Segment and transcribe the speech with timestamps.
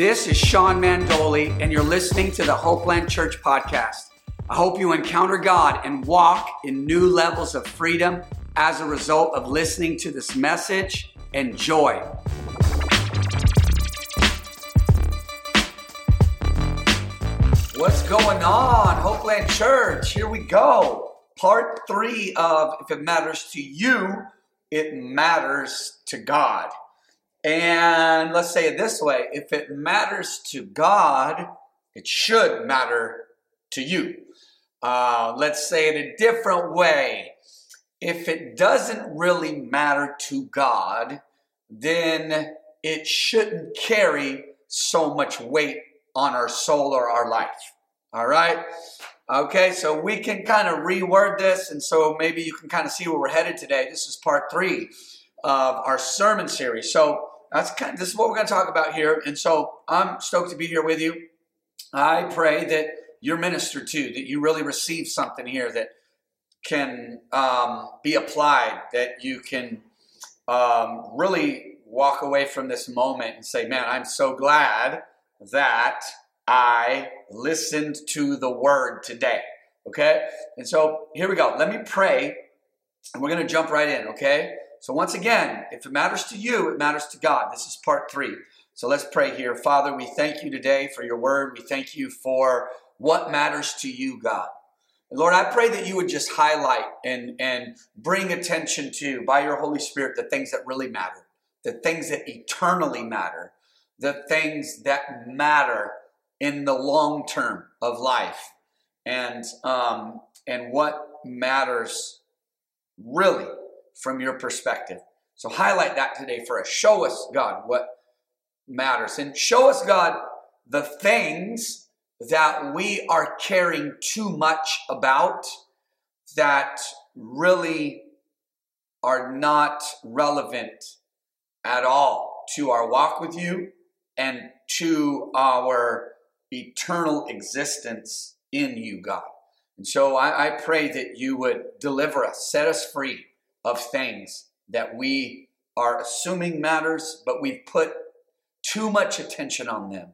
[0.00, 4.08] This is Sean Mandoli, and you're listening to the Hopeland Church podcast.
[4.48, 8.22] I hope you encounter God and walk in new levels of freedom
[8.56, 11.12] as a result of listening to this message.
[11.34, 11.96] Enjoy.
[17.76, 20.14] What's going on, Hopeland Church?
[20.14, 21.12] Here we go.
[21.36, 24.22] Part three of If It Matters to You,
[24.70, 26.70] It Matters to God.
[27.42, 31.48] And let's say it this way if it matters to God,
[31.94, 33.24] it should matter
[33.72, 34.16] to you.
[34.82, 37.32] Uh, let's say it a different way.
[38.00, 41.20] If it doesn't really matter to God,
[41.68, 45.78] then it shouldn't carry so much weight
[46.14, 47.74] on our soul or our life.
[48.12, 48.64] All right?
[49.30, 52.90] Okay, so we can kind of reword this, and so maybe you can kind of
[52.90, 53.86] see where we're headed today.
[53.88, 54.88] This is part three
[55.44, 56.92] of our sermon series.
[56.92, 59.22] So that's kind of, this is what we're going to talk about here.
[59.26, 61.28] And so I'm stoked to be here with you.
[61.92, 62.86] I pray that
[63.20, 65.88] you're ministered to, that you really receive something here that
[66.64, 69.82] can um, be applied, that you can
[70.46, 75.02] um, really walk away from this moment and say, man, I'm so glad
[75.52, 76.00] that
[76.46, 79.40] I listened to the word today.
[79.86, 80.28] Okay?
[80.56, 81.56] And so here we go.
[81.58, 82.36] Let me pray,
[83.14, 84.54] and we're going to jump right in, okay?
[84.80, 87.52] So, once again, if it matters to you, it matters to God.
[87.52, 88.34] This is part three.
[88.72, 89.54] So, let's pray here.
[89.54, 91.52] Father, we thank you today for your word.
[91.56, 94.48] We thank you for what matters to you, God.
[95.10, 99.42] And Lord, I pray that you would just highlight and, and bring attention to, by
[99.42, 101.26] your Holy Spirit, the things that really matter,
[101.62, 103.52] the things that eternally matter,
[103.98, 105.92] the things that matter
[106.38, 108.52] in the long term of life,
[109.04, 112.20] and, um, and what matters
[113.04, 113.46] really
[113.94, 114.98] from your perspective.
[115.34, 116.68] So highlight that today for us.
[116.68, 117.88] Show us, God, what
[118.68, 119.18] matters.
[119.18, 120.20] And show us, God,
[120.68, 121.88] the things
[122.28, 125.46] that we are caring too much about
[126.36, 126.78] that
[127.16, 128.02] really
[129.02, 130.84] are not relevant
[131.64, 133.72] at all to our walk with you
[134.16, 136.12] and to our
[136.50, 139.22] eternal existence in you, God.
[139.78, 143.24] And so I, I pray that you would deliver us, set us free
[143.64, 147.92] of things that we are assuming matters, but we've put
[148.62, 150.12] too much attention on them.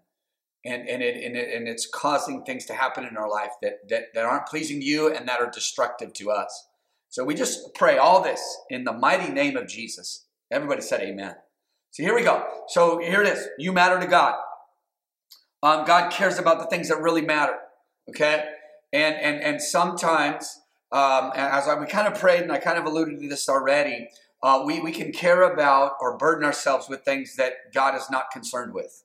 [0.64, 3.88] And, and, it, and, it, and it's causing things to happen in our life that,
[3.88, 6.66] that, that aren't pleasing to you and that are destructive to us.
[7.08, 10.26] So we just pray all this in the mighty name of Jesus.
[10.50, 11.36] Everybody said amen.
[11.92, 12.44] So here we go.
[12.68, 13.46] So here it is.
[13.58, 14.34] You matter to God.
[15.62, 17.56] Um, God cares about the things that really matter.
[18.08, 18.44] Okay?
[18.92, 20.60] And and and sometimes
[20.92, 24.08] um, as I, we kind of prayed, and I kind of alluded to this already,
[24.42, 28.30] uh, we, we can care about or burden ourselves with things that God is not
[28.30, 29.02] concerned with.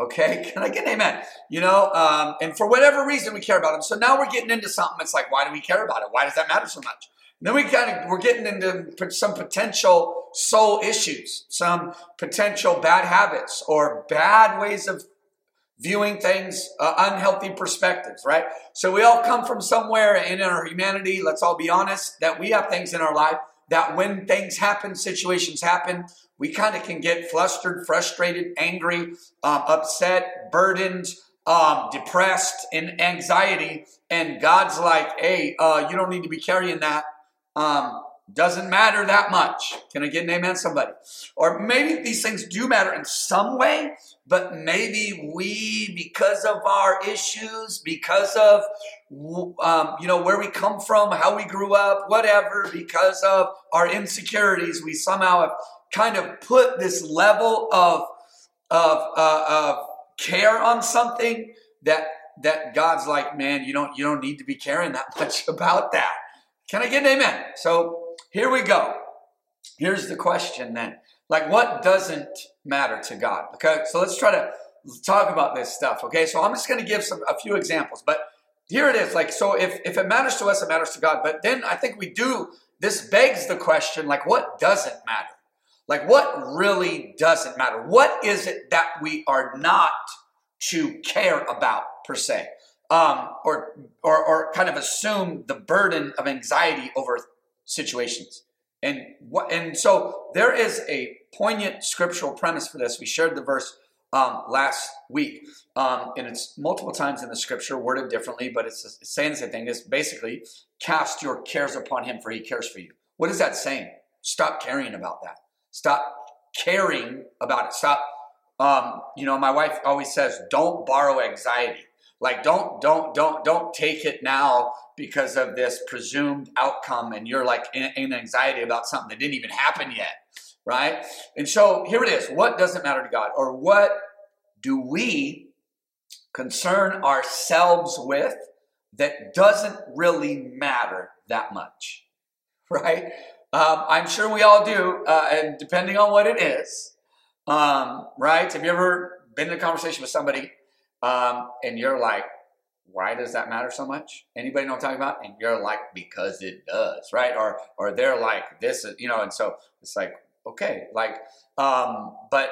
[0.00, 1.22] Okay, can I get an amen?
[1.50, 3.82] You know, um, and for whatever reason we care about them.
[3.82, 4.98] So now we're getting into something.
[5.00, 6.08] It's like, why do we care about it?
[6.10, 7.08] Why does that matter so much?
[7.40, 13.04] And then we kind of we're getting into some potential soul issues, some potential bad
[13.04, 15.04] habits or bad ways of
[15.78, 18.44] viewing things, uh, unhealthy perspectives, right?
[18.72, 22.50] So we all come from somewhere in our humanity, let's all be honest, that we
[22.50, 23.38] have things in our life
[23.72, 26.04] that when things happen, situations happen,
[26.38, 31.06] we kind of can get flustered, frustrated, angry, um, upset, burdened,
[31.46, 33.86] um, depressed, and anxiety.
[34.10, 37.04] And God's like, hey, uh, you don't need to be carrying that.
[37.56, 38.02] Um,
[38.32, 39.74] doesn't matter that much.
[39.92, 40.92] Can I get an amen, somebody?
[41.36, 43.92] Or maybe these things do matter in some way,
[44.26, 48.62] but maybe we, because of our issues, because of
[49.62, 53.90] um, you know where we come from, how we grew up, whatever, because of our
[53.90, 55.52] insecurities, we somehow have
[55.92, 58.06] kind of put this level of
[58.70, 61.52] of, uh, of care on something
[61.82, 62.06] that
[62.42, 65.92] that God's like, man, you don't you don't need to be caring that much about
[65.92, 66.12] that.
[66.70, 67.44] Can I get an amen?
[67.56, 68.01] So
[68.32, 68.94] here we go.
[69.78, 70.96] Here's the question then.
[71.28, 72.28] Like, what doesn't
[72.64, 73.46] matter to God?
[73.54, 74.50] Okay, so let's try to
[75.04, 76.02] talk about this stuff.
[76.04, 78.20] Okay, so I'm just going to give some a few examples, but
[78.68, 79.14] here it is.
[79.14, 81.20] Like, so if if it matters to us, it matters to God.
[81.22, 82.48] But then I think we do.
[82.80, 85.34] This begs the question: like, what doesn't matter?
[85.88, 87.82] Like, what really doesn't matter?
[87.82, 89.90] What is it that we are not
[90.70, 92.46] to care about per se,
[92.88, 97.18] um, or or or kind of assume the burden of anxiety over
[97.64, 98.44] situations.
[98.82, 102.98] And what and so there is a poignant scriptural premise for this.
[102.98, 103.78] We shared the verse
[104.12, 108.98] um, last week, um, and it's multiple times in the scripture, worded differently, but it's,
[109.02, 109.68] saying the same thing.
[109.68, 110.42] It's basically
[110.80, 112.92] cast your cares upon Him, for He cares for you.
[113.16, 113.90] What is that saying?
[114.20, 115.36] Stop caring about that.
[115.70, 116.02] Stop
[116.56, 117.72] caring about it.
[117.72, 118.04] Stop
[118.58, 121.86] Um, you know, my wife always says, "Don't borrow anxiety."
[122.22, 127.44] Like, don't, don't, don't, don't take it now because of this presumed outcome, and you're
[127.44, 130.14] like in, in anxiety about something that didn't even happen yet,
[130.64, 131.04] right?
[131.36, 132.28] And so here it is.
[132.28, 133.90] What doesn't matter to God, or what
[134.62, 135.48] do we
[136.32, 138.36] concern ourselves with
[138.96, 142.06] that doesn't really matter that much,
[142.70, 143.06] right?
[143.52, 146.94] Um, I'm sure we all do, uh, and depending on what it is,
[147.48, 148.50] um, right?
[148.52, 150.52] Have you ever been in a conversation with somebody
[151.02, 152.24] um, and you're like,
[152.90, 154.26] why does that matter so much?
[154.36, 155.24] Anybody know what I'm talking about?
[155.24, 157.34] And you're like, because it does, right?
[157.36, 160.14] Or or they're like, this is, you know, and so it's like,
[160.46, 161.16] okay, like,
[161.58, 162.50] um, but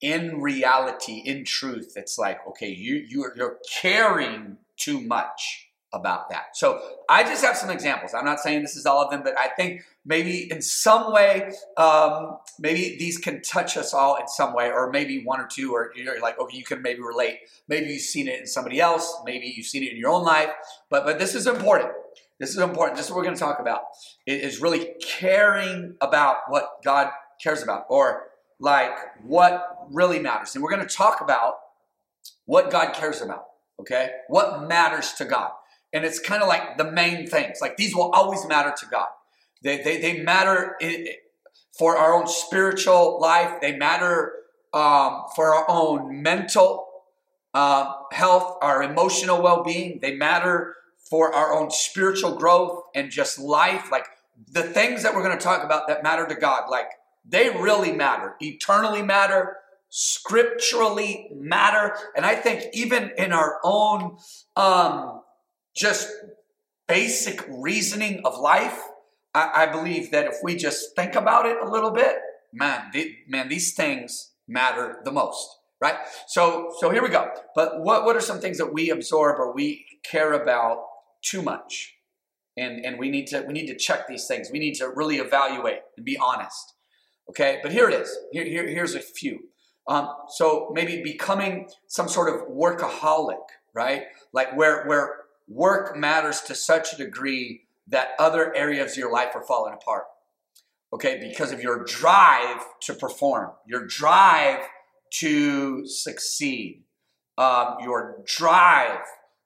[0.00, 6.56] in reality, in truth, it's like, okay, you you're, you're caring too much about that.
[6.56, 8.14] So I just have some examples.
[8.14, 11.52] I'm not saying this is all of them, but I think maybe in some way,
[11.76, 15.74] um, maybe these can touch us all in some way, or maybe one or two,
[15.74, 17.40] or you're like, okay, you can maybe relate.
[17.68, 19.18] Maybe you've seen it in somebody else.
[19.24, 20.50] Maybe you've seen it in your own life.
[20.88, 21.92] But but this is important.
[22.38, 22.96] This is important.
[22.96, 23.82] This is what we're going to talk about.
[24.26, 27.10] It is really caring about what God
[27.40, 28.28] cares about, or
[28.58, 28.92] like
[29.24, 30.54] what really matters.
[30.54, 31.56] And we're going to talk about
[32.46, 33.44] what God cares about.
[33.78, 35.50] Okay, what matters to God.
[35.92, 37.58] And it's kind of like the main things.
[37.60, 39.08] Like these will always matter to God.
[39.62, 40.76] They, they, they matter
[41.78, 43.60] for our own spiritual life.
[43.60, 44.32] They matter
[44.72, 46.86] um, for our own mental
[47.54, 49.98] uh, health, our emotional well being.
[50.00, 50.74] They matter
[51.08, 53.90] for our own spiritual growth and just life.
[53.90, 54.06] Like
[54.50, 56.88] the things that we're going to talk about that matter to God, like
[57.24, 59.56] they really matter, eternally matter,
[59.90, 61.96] scripturally matter.
[62.16, 64.16] And I think even in our own
[64.56, 65.21] um,
[65.74, 66.08] just
[66.88, 68.78] basic reasoning of life,
[69.34, 72.16] I, I, believe that if we just think about it a little bit,
[72.52, 75.48] man, the, man, these things matter the most,
[75.80, 75.96] right?
[76.26, 77.30] So, so here we go.
[77.54, 80.84] But what, what are some things that we absorb or we care about
[81.22, 81.94] too much?
[82.56, 84.50] And, and we need to we need to check these things.
[84.52, 86.74] We need to really evaluate and be honest.
[87.30, 88.14] Okay, but here it is.
[88.30, 89.48] Here, here here's a few.
[89.88, 93.40] Um, so maybe becoming some sort of workaholic,
[93.74, 94.02] right?
[94.34, 95.21] Like where where
[95.52, 100.04] work matters to such a degree that other areas of your life are falling apart.
[100.92, 104.60] Okay, because of your drive to perform, your drive
[105.10, 106.82] to succeed,
[107.38, 109.00] um, your drive,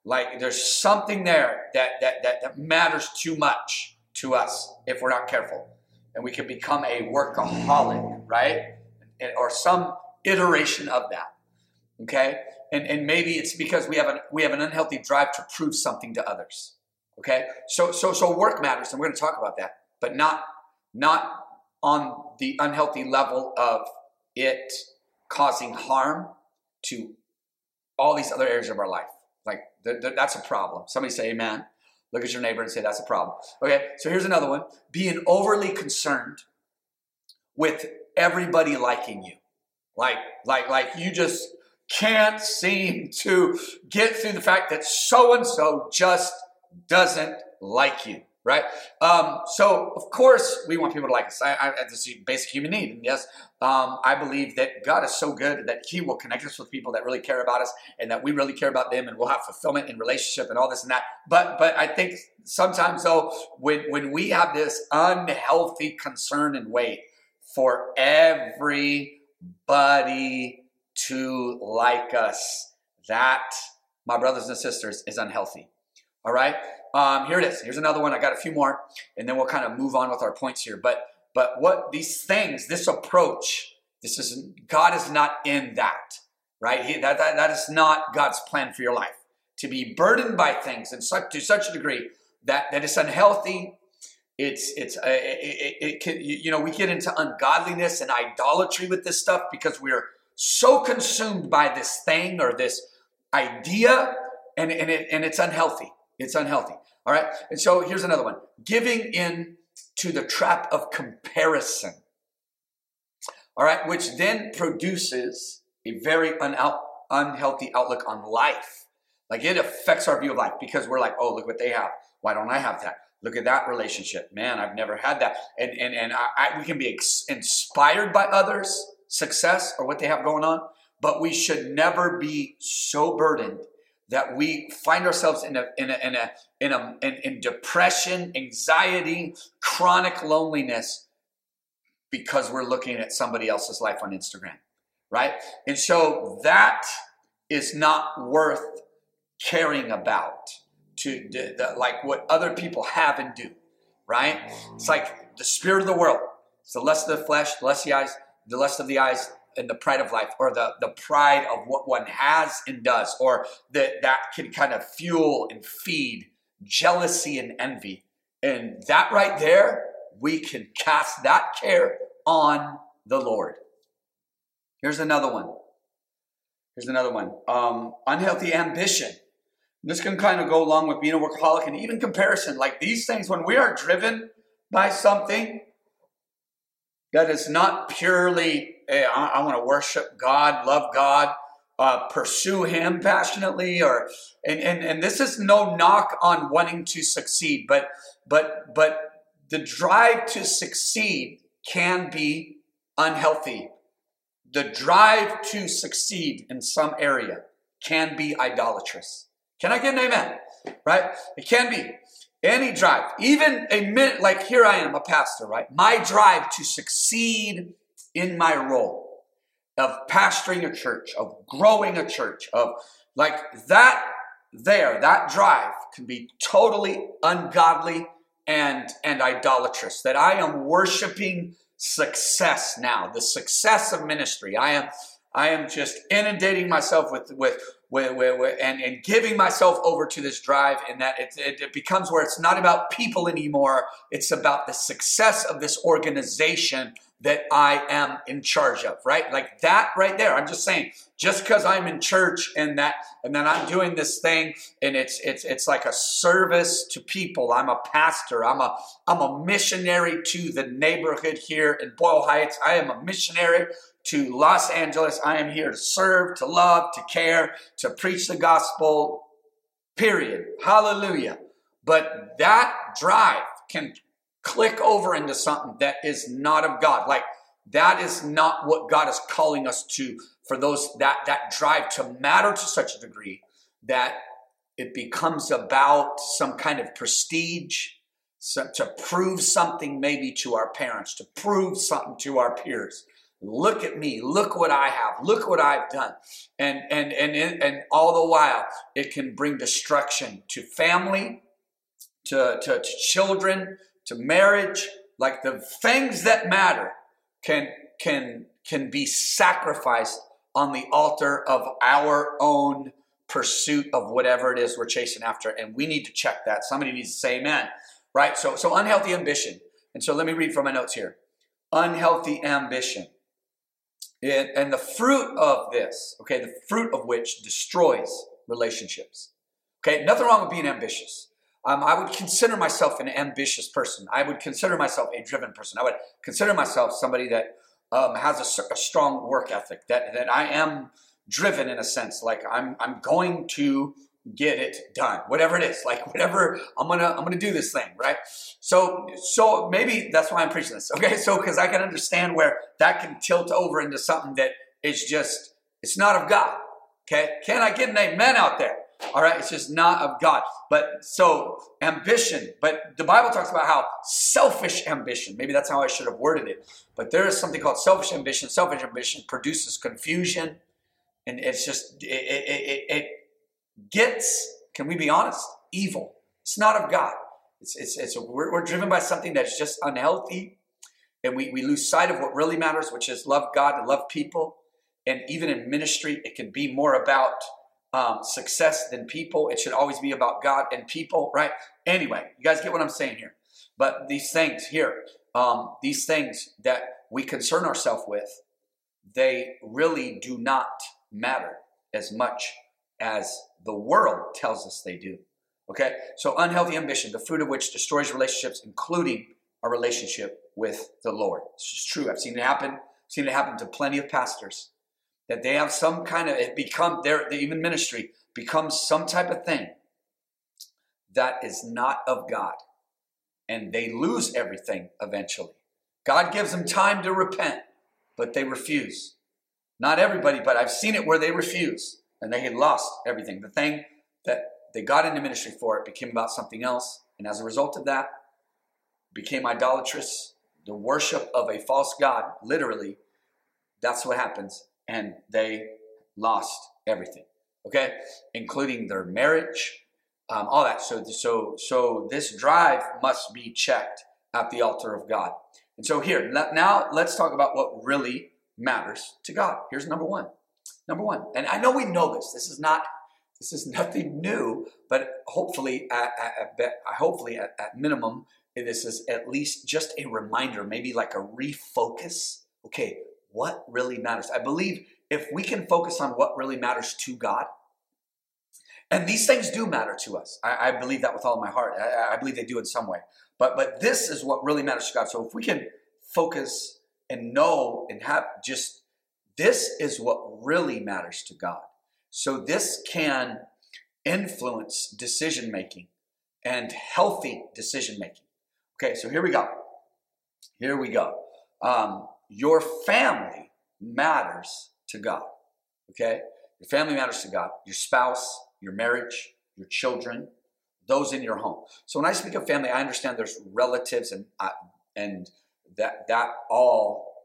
[0.05, 5.11] like there's something there that, that, that, that matters too much to us if we're
[5.11, 5.69] not careful.
[6.15, 8.75] And we can become a workaholic, right?
[9.37, 9.95] Or some
[10.25, 11.35] iteration of that.
[12.03, 12.41] Okay?
[12.73, 15.75] And, and maybe it's because we have an we have an unhealthy drive to prove
[15.75, 16.75] something to others.
[17.19, 20.45] Okay, so so so work matters, and we're going to talk about that, but not
[20.93, 21.45] not
[21.83, 23.83] on the unhealthy level of
[24.35, 24.73] it
[25.29, 26.29] causing harm
[26.83, 27.15] to
[27.99, 29.07] all these other areas of our life.
[29.45, 30.85] Like th- th- that's a problem.
[30.89, 31.65] Somebody say Amen.
[32.13, 33.37] Look at your neighbor and say that's a problem.
[33.63, 36.39] Okay, so here's another one: being overly concerned
[37.57, 37.87] with
[38.17, 39.35] everybody liking you,
[39.97, 41.49] like like like you just
[41.89, 46.35] can't seem to get through the fact that so and so just
[46.89, 48.65] doesn't like you, right?
[49.01, 51.41] Um, so, of course, we want people to like us.
[51.41, 52.91] I, I, this is basic human need.
[52.91, 53.27] And yes,
[53.63, 56.93] um, I believe that God is so good that He will connect us with people
[56.93, 59.43] that really care about us and that we really care about them and we'll have
[59.43, 61.05] fulfillment in relationship and all this and that.
[61.29, 67.01] But, but I think sometimes, though, when, when we have this unhealthy concern and wait
[67.55, 69.23] for everybody
[71.07, 72.75] to like us.
[73.09, 73.51] That,
[74.07, 75.69] my brothers and sisters, is unhealthy.
[76.25, 76.57] All right?
[76.95, 77.61] Um, here it is.
[77.61, 78.13] Here's another one.
[78.13, 78.81] I got a few more,
[79.17, 80.77] and then we'll kind of move on with our points here.
[80.77, 86.19] But but what these things, this approach, this is God is not in that,
[86.61, 86.85] right?
[86.85, 89.19] He, that, that that is not God's plan for your life.
[89.59, 92.09] To be burdened by things and such to such a degree
[92.47, 93.75] that that it's unhealthy.
[94.39, 98.87] It's it's uh, it, it, it can, you know we get into ungodliness and idolatry
[98.87, 100.05] with this stuff because we're
[100.37, 102.81] so consumed by this thing or this
[103.35, 104.15] idea,
[104.57, 105.91] and, and, it, and it's unhealthy.
[106.19, 106.75] It's unhealthy.
[107.05, 107.27] All right.
[107.51, 109.57] And so here's another one giving in
[109.97, 111.95] to the trap of comparison.
[113.57, 113.87] All right.
[113.89, 116.57] Which then produces a very un-
[117.11, 118.87] unhealthy outlook on life.
[119.31, 121.91] Like it affects our view of life because we're like, oh, look what they have.
[122.21, 122.97] Why don't I have that?
[123.23, 124.31] Look at that relationship.
[124.33, 125.37] Man, I've never had that.
[125.59, 129.99] And, and, and I, I, we can be ex- inspired by others success or what
[129.99, 130.61] they have going on,
[131.01, 133.61] but we should never be so burdened
[134.09, 138.33] that we find ourselves in a in a in a in a in, in depression,
[138.35, 141.09] anxiety, chronic loneliness
[142.11, 144.59] because we're looking at somebody else's life on Instagram
[145.11, 145.35] right?
[145.67, 146.83] And so that
[147.49, 148.83] is not worth
[149.43, 150.49] caring about
[150.97, 153.51] to the, the, like what other people have and do,
[154.07, 154.41] right?
[154.75, 156.21] It's like the spirit of the world.
[156.63, 158.99] It's the lust of the flesh, the lust of the eyes, the lust of the
[158.99, 162.83] eyes, and the pride of life, or the, the pride of what one has and
[162.83, 166.27] does, or that that can kind of fuel and feed
[166.63, 168.05] jealousy and envy.
[168.43, 169.87] And that right there,
[170.21, 173.55] we can cast that care on the Lord.
[174.83, 175.49] Here's another one.
[176.75, 177.33] Here's another one.
[177.49, 179.11] Um, unhealthy ambition.
[179.83, 182.59] This can kind of go along with being a workaholic and even comparison.
[182.59, 184.31] Like these things, when we are driven
[184.71, 185.61] by something
[187.17, 191.35] that is not purely, hey, I, I want to worship God, love God,
[191.79, 194.11] uh, pursue Him passionately, or
[194.47, 197.89] and, and and this is no knock on wanting to succeed, but
[198.29, 199.01] but but
[199.49, 202.59] the drive to succeed can be
[202.99, 203.71] unhealthy.
[204.53, 207.45] The drive to succeed in some area
[207.83, 209.29] can be idolatrous.
[209.59, 210.35] Can I get an amen?
[210.85, 211.13] Right?
[211.39, 211.93] It can be.
[212.43, 215.67] Any drive, even a minute, like here I am, a pastor, right?
[215.75, 217.73] My drive to succeed
[218.15, 219.25] in my role
[219.79, 222.75] of pastoring a church, of growing a church, of
[223.15, 224.05] like that
[224.53, 228.07] there, that drive can be totally ungodly
[228.47, 230.03] and, and idolatrous.
[230.03, 234.57] That I am worshiping success now, the success of ministry.
[234.57, 234.89] I am
[235.37, 240.07] I am just inundating myself with with, with, with, with and, and giving myself over
[240.07, 243.85] to this drive, and that it, it, it becomes where it's not about people anymore.
[244.11, 249.33] It's about the success of this organization that I am in charge of, right?
[249.33, 250.35] Like that right there.
[250.35, 254.19] I'm just saying, just because I'm in church and that and then I'm doing this
[254.19, 257.53] thing and it's it's it's like a service to people.
[257.53, 258.45] I'm a pastor.
[258.45, 258.77] I'm a
[259.07, 262.59] I'm a missionary to the neighborhood here in Boyle Heights.
[262.65, 263.67] I am a missionary
[264.07, 265.21] to Los Angeles.
[265.25, 269.23] I am here to serve, to love, to care, to preach the gospel.
[269.97, 270.47] Period.
[270.65, 271.39] Hallelujah.
[271.85, 273.95] But that drive can
[274.43, 277.09] click over into something that is not of God.
[277.09, 277.25] Like
[277.71, 282.17] that is not what God is calling us to for those that that drive to
[282.21, 283.41] matter to such a degree
[283.85, 284.15] that
[284.77, 287.89] it becomes about some kind of prestige
[288.39, 293.05] so, to prove something maybe to our parents, to prove something to our peers.
[293.43, 294.21] Look at me.
[294.23, 295.17] Look what I have.
[295.23, 296.13] Look what I've done.
[296.59, 301.43] And and and and all the while it can bring destruction to family,
[302.27, 304.89] to, to, to children, to marriage,
[305.19, 306.93] like the things that matter
[307.45, 307.69] can
[308.01, 310.21] can can be sacrificed
[310.55, 312.93] on the altar of our own
[313.29, 315.51] pursuit of whatever it is we're chasing after.
[315.51, 316.65] And we need to check that.
[316.65, 317.69] Somebody needs to say amen.
[318.15, 318.39] Right?
[318.39, 319.61] So so unhealthy ambition.
[319.95, 321.17] And so let me read from my notes here.
[321.71, 323.09] Unhealthy ambition
[324.31, 329.33] and the fruit of this okay the fruit of which destroys relationships
[329.87, 331.29] okay nothing wrong with being ambitious
[331.67, 334.07] um, I would consider myself an ambitious person.
[334.13, 335.79] I would consider myself a driven person.
[335.81, 337.57] I would consider myself somebody that
[337.91, 339.89] um, has a, a, strong work ethic.
[339.89, 340.91] That that I am
[341.29, 342.23] driven in a sense.
[342.23, 343.97] Like I'm I'm going to
[344.35, 345.83] get it done, whatever it is.
[345.85, 348.17] Like whatever I'm gonna I'm gonna do this thing, right?
[348.61, 350.91] So so maybe that's why I'm preaching this.
[350.97, 354.53] Okay, so because I can understand where that can tilt over into something that
[354.83, 356.57] is just it's not of God.
[357.07, 358.79] Okay, can I get an amen out there?
[359.15, 360.43] All right, it's just not of God.
[360.71, 365.87] But so ambition, but the Bible talks about how selfish ambition, maybe that's how I
[365.87, 366.67] should have worded it.
[366.97, 368.49] But there is something called selfish ambition.
[368.49, 370.57] Selfish ambition produces confusion,
[371.27, 373.07] and it's just, it, it, it, it
[373.91, 376.15] gets, can we be honest, evil.
[376.43, 377.15] It's not of God.
[377.61, 380.59] It's, it's, it's, we're, we're driven by something that's just unhealthy,
[381.25, 384.09] and we, we lose sight of what really matters, which is love God and love
[384.09, 384.57] people.
[385.07, 387.35] And even in ministry, it can be more about
[387.93, 389.49] um, success than people.
[389.49, 391.53] It should always be about God and people, right?
[391.87, 393.35] Anyway, you guys get what I'm saying here.
[393.79, 395.05] But these things here,
[395.35, 398.29] um, these things that we concern ourselves with,
[399.15, 400.69] they really do not
[401.13, 401.53] matter
[401.95, 402.53] as much
[403.01, 405.19] as the world tells us they do.
[405.71, 405.97] Okay?
[406.17, 409.27] So, unhealthy ambition, the fruit of which destroys relationships, including
[409.63, 411.43] our relationship with the Lord.
[411.57, 412.11] This is true.
[412.11, 412.71] I've seen it happen.
[412.71, 414.71] I've seen it happen to plenty of pastors
[415.29, 419.45] that they have some kind of it become their even ministry becomes some type of
[419.45, 419.69] thing
[421.15, 422.55] that is not of God.
[423.49, 425.53] And they lose everything eventually.
[426.05, 427.61] God gives them time to repent,
[428.17, 429.15] but they refuse.
[429.79, 433.41] Not everybody, but I've seen it where they refuse and they had lost everything.
[433.41, 433.85] The thing
[434.25, 434.45] that
[434.75, 437.03] they got into ministry for it became about something else.
[437.19, 438.09] And as a result of that,
[439.15, 440.35] became idolatrous,
[440.67, 442.99] the worship of a false God, literally.
[443.81, 445.67] That's what happens and they
[446.17, 447.25] lost everything.
[447.67, 447.95] Okay,
[448.33, 449.83] including their marriage,
[450.31, 450.81] um, all that.
[450.81, 455.33] So, so, so this drive must be checked at the altar of God.
[455.77, 459.59] And so here, now let's talk about what really matters to God.
[459.71, 460.27] Here's number one.
[460.89, 462.33] Number one, and I know we know this.
[462.33, 462.83] This is not,
[463.41, 469.05] this is nothing new, but hopefully, at, at, at hopefully at, at minimum, this is
[469.09, 472.45] at least just a reminder, maybe like a refocus.
[472.65, 472.99] Okay,
[473.31, 474.31] what really matters?
[474.35, 477.47] I believe if we can focus on what really matters to God,
[478.91, 480.39] and these things do matter to us.
[480.45, 481.75] I, I believe that with all my heart.
[481.79, 482.99] I, I, believe they do in some way.
[483.39, 485.09] But but this is what really matters to God.
[485.09, 485.67] So if we can
[486.15, 486.81] focus
[487.11, 488.83] and know and have just
[489.37, 491.61] this is what really matters to God.
[492.11, 493.41] So this can
[494.05, 495.89] influence decision making
[496.45, 498.25] and healthy decision making.
[498.83, 499.49] Okay, so here we go.
[500.59, 501.15] Here we go.
[501.63, 503.51] Um, your family
[503.81, 505.23] matters to God.
[505.91, 506.21] Okay?
[506.61, 507.51] Your family matters to God.
[507.67, 510.29] Your spouse, your marriage, your children,
[510.87, 511.65] those in your home.
[511.87, 514.51] So when I speak of family, I understand there's relatives and uh,
[514.95, 515.29] and
[515.77, 517.16] that that all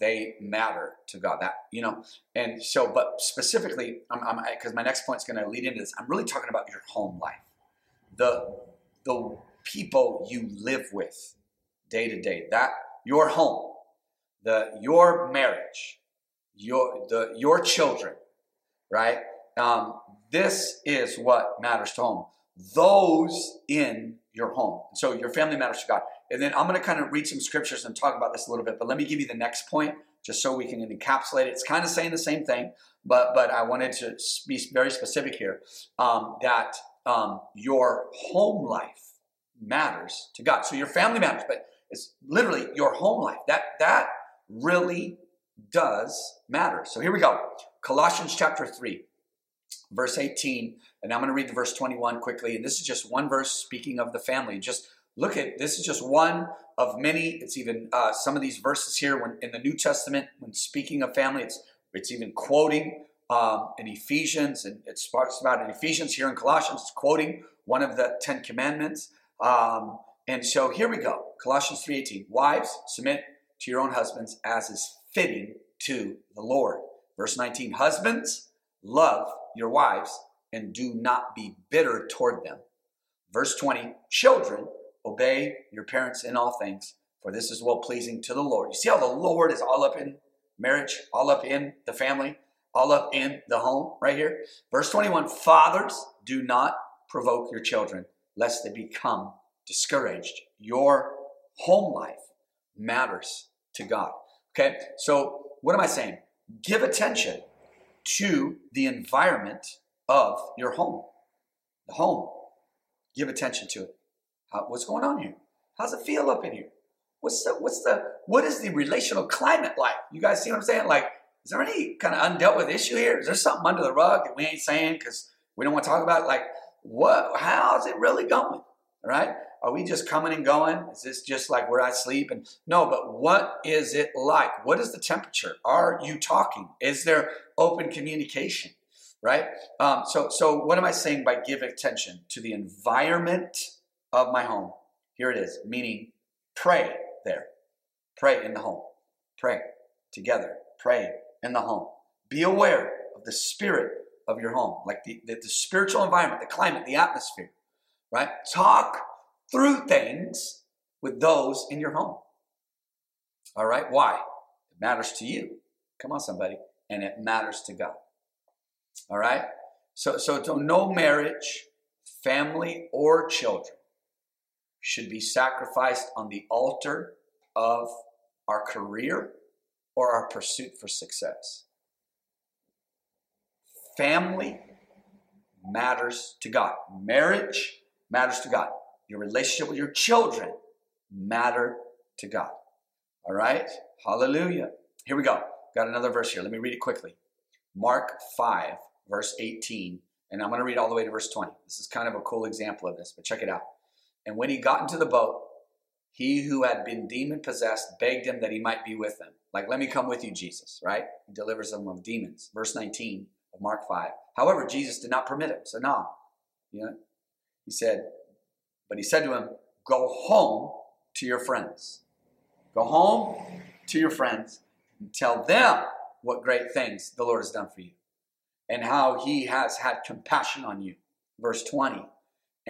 [0.00, 1.38] they matter to God.
[1.40, 2.02] That you know,
[2.34, 5.92] and so but specifically, I'm because my next point is going to lead into this.
[5.98, 7.42] I'm really talking about your home life,
[8.16, 8.56] the
[9.04, 11.34] the people you live with
[11.88, 12.46] day to day.
[12.50, 12.70] That
[13.04, 13.72] your home,
[14.42, 16.00] the your marriage,
[16.54, 18.14] your the your children,
[18.90, 19.18] right?
[19.58, 20.00] Um,
[20.32, 22.24] this is what matters to home.
[22.74, 24.82] Those in your home.
[24.94, 26.02] So your family matters to God.
[26.30, 28.50] And then I'm going to kind of read some scriptures and talk about this a
[28.50, 28.78] little bit.
[28.78, 29.94] But let me give you the next point,
[30.24, 31.48] just so we can encapsulate it.
[31.48, 32.72] It's kind of saying the same thing,
[33.04, 35.60] but but I wanted to be very specific here
[35.98, 39.14] um, that um, your home life
[39.60, 40.62] matters to God.
[40.62, 43.38] So your family matters, but it's literally your home life.
[43.48, 44.06] That that
[44.48, 45.18] really
[45.72, 46.82] does matter.
[46.84, 47.38] So here we go.
[47.82, 49.04] Colossians chapter 3
[49.92, 52.56] verse 18, and I'm going to read the verse 21 quickly.
[52.56, 54.58] And this is just one verse speaking of the family.
[54.58, 54.88] Just
[55.20, 57.28] look at this is just one of many.
[57.42, 61.02] It's even uh, some of these verses here when in the New Testament when speaking
[61.02, 61.42] of family.
[61.42, 66.34] It's it's even quoting um, in Ephesians, and it talks about in Ephesians here in
[66.34, 66.80] Colossians.
[66.80, 69.10] It's quoting one of the Ten Commandments.
[69.40, 71.26] Um, and so here we go.
[71.42, 72.26] Colossians 3:18.
[72.30, 73.24] Wives, submit
[73.60, 76.78] to your own husbands as is fitting to the Lord.
[77.16, 77.72] Verse 19.
[77.72, 78.48] Husbands,
[78.82, 80.18] love your wives
[80.52, 82.58] and do not be bitter toward them.
[83.32, 84.66] Verse 20 Children,
[85.04, 88.70] obey your parents in all things, for this is well pleasing to the Lord.
[88.70, 90.16] You see how the Lord is all up in
[90.58, 92.38] marriage, all up in the family,
[92.74, 94.44] all up in the home, right here?
[94.70, 96.76] Verse 21 Fathers, do not
[97.08, 98.04] provoke your children,
[98.36, 99.32] lest they become
[99.66, 100.34] discouraged.
[100.58, 101.14] Your
[101.58, 102.20] home life
[102.76, 104.12] matters to God.
[104.52, 106.18] Okay, so what am I saying?
[106.62, 107.40] Give attention
[108.04, 109.66] to the environment
[110.08, 111.04] of your home.
[111.86, 112.28] The home.
[113.14, 113.96] Give attention to it.
[114.50, 115.34] How, what's going on here?
[115.78, 116.68] How's it feel up in here?
[117.20, 119.94] What's the what's the what is the relational climate like?
[120.12, 120.88] You guys see what I'm saying?
[120.88, 121.04] Like,
[121.44, 123.18] is there any kind of undealt with issue here?
[123.18, 125.90] Is there something under the rug that we ain't saying because we don't want to
[125.90, 126.22] talk about?
[126.22, 126.26] It?
[126.26, 126.42] Like,
[126.82, 127.32] what?
[127.38, 128.60] How's it really going?
[129.04, 129.30] Right?
[129.62, 130.78] Are we just coming and going?
[130.90, 132.30] Is this just like where I sleep?
[132.30, 134.64] And no, but what is it like?
[134.64, 135.56] What is the temperature?
[135.64, 136.70] Are you talking?
[136.80, 138.72] Is there open communication?
[139.22, 139.44] Right?
[139.78, 143.58] Um, so, so what am I saying by give attention to the environment
[144.12, 144.72] of my home?
[145.14, 146.12] Here it is, meaning
[146.56, 146.94] pray
[147.24, 147.46] there.
[148.16, 148.82] Pray in the home.
[149.38, 149.60] Pray
[150.12, 150.56] together.
[150.78, 151.10] Pray
[151.42, 151.88] in the home.
[152.28, 153.92] Be aware of the spirit
[154.28, 157.50] of your home, like the, the, the spiritual environment, the climate, the atmosphere.
[158.12, 158.28] Right?
[158.52, 158.98] Talk
[159.50, 160.62] through things
[161.02, 162.16] with those in your home.
[163.56, 163.90] All right?
[163.90, 164.14] Why?
[164.70, 165.56] It matters to you.
[166.00, 166.56] Come on, somebody.
[166.88, 167.94] And it matters to God.
[169.08, 169.44] All right?
[169.94, 171.66] So, so to no marriage,
[172.22, 173.76] family, or children
[174.80, 177.14] should be sacrificed on the altar
[177.54, 177.88] of
[178.48, 179.32] our career
[179.94, 181.64] or our pursuit for success.
[183.96, 184.60] Family
[185.64, 186.74] matters to God.
[187.02, 188.70] Marriage matters to God
[189.10, 190.50] your relationship with your children
[191.12, 191.76] matter
[192.18, 192.50] to God.
[193.24, 193.68] All right?
[194.06, 194.70] Hallelujah.
[195.04, 195.42] Here we go.
[195.74, 196.42] Got another verse here.
[196.42, 197.16] Let me read it quickly.
[197.74, 198.74] Mark 5,
[199.08, 199.98] verse 18.
[200.30, 201.50] And I'm going to read all the way to verse 20.
[201.66, 203.62] This is kind of a cool example of this, but check it out.
[204.26, 205.42] And when he got into the boat,
[206.12, 209.30] he who had been demon possessed begged him that he might be with them.
[209.52, 211.04] Like, let me come with you, Jesus, right?
[211.26, 212.50] He delivers them of demons.
[212.54, 214.10] Verse 19 of Mark 5.
[214.36, 215.58] However, Jesus did not permit him.
[215.64, 216.08] So, no.
[216.72, 216.94] You know,
[217.64, 218.04] he said,
[218.88, 219.48] but he said to him,
[219.86, 220.70] Go home
[221.14, 222.00] to your friends.
[222.74, 224.60] Go home to your friends
[225.00, 225.84] and tell them
[226.22, 227.92] what great things the Lord has done for you
[228.68, 230.94] and how he has had compassion on you.
[231.40, 232.06] Verse 20.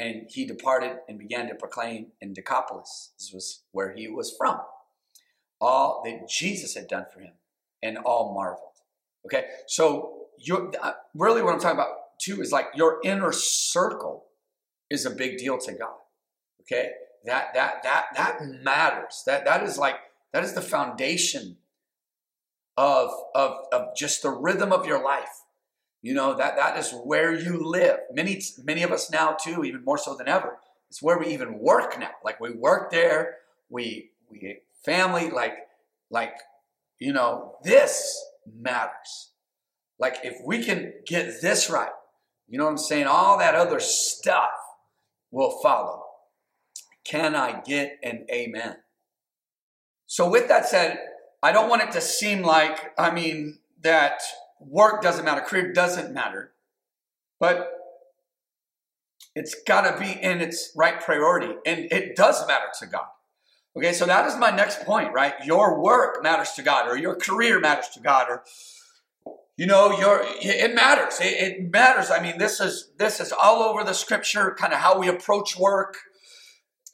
[0.00, 3.12] And he departed and began to proclaim in Decapolis.
[3.18, 4.60] This was where he was from.
[5.60, 7.34] All that Jesus had done for him,
[7.82, 8.70] and all marveled.
[9.26, 14.24] Okay, so you uh, really what I'm talking about too is like your inner circle
[14.88, 15.98] is a big deal to God.
[16.62, 16.92] Okay,
[17.26, 19.22] that that that that matters.
[19.26, 19.96] That that is like
[20.32, 21.58] that is the foundation
[22.78, 25.42] of of of just the rhythm of your life.
[26.02, 27.98] You know that that is where you live.
[28.12, 30.58] Many many of us now too, even more so than ever.
[30.88, 32.10] It's where we even work now.
[32.24, 33.36] Like we work there.
[33.68, 35.54] We we family like
[36.10, 36.34] like
[36.98, 38.18] you know this
[38.50, 39.32] matters.
[39.98, 41.90] Like if we can get this right,
[42.48, 43.06] you know what I'm saying?
[43.06, 44.50] All that other stuff
[45.30, 46.02] will follow.
[47.04, 48.76] Can I get an amen?
[50.06, 50.98] So, with that said,
[51.42, 54.20] I don't want it to seem like, I mean, that
[54.60, 56.52] work doesn't matter, career doesn't matter,
[57.38, 57.70] but
[59.34, 63.06] it's got to be in its right priority, and it does matter to God.
[63.76, 65.34] Okay, so that is my next point, right?
[65.44, 68.42] Your work matters to God, or your career matters to God, or
[69.60, 73.62] you know your it matters it, it, matters i mean this is this is all
[73.62, 75.98] over the scripture kind of how we approach work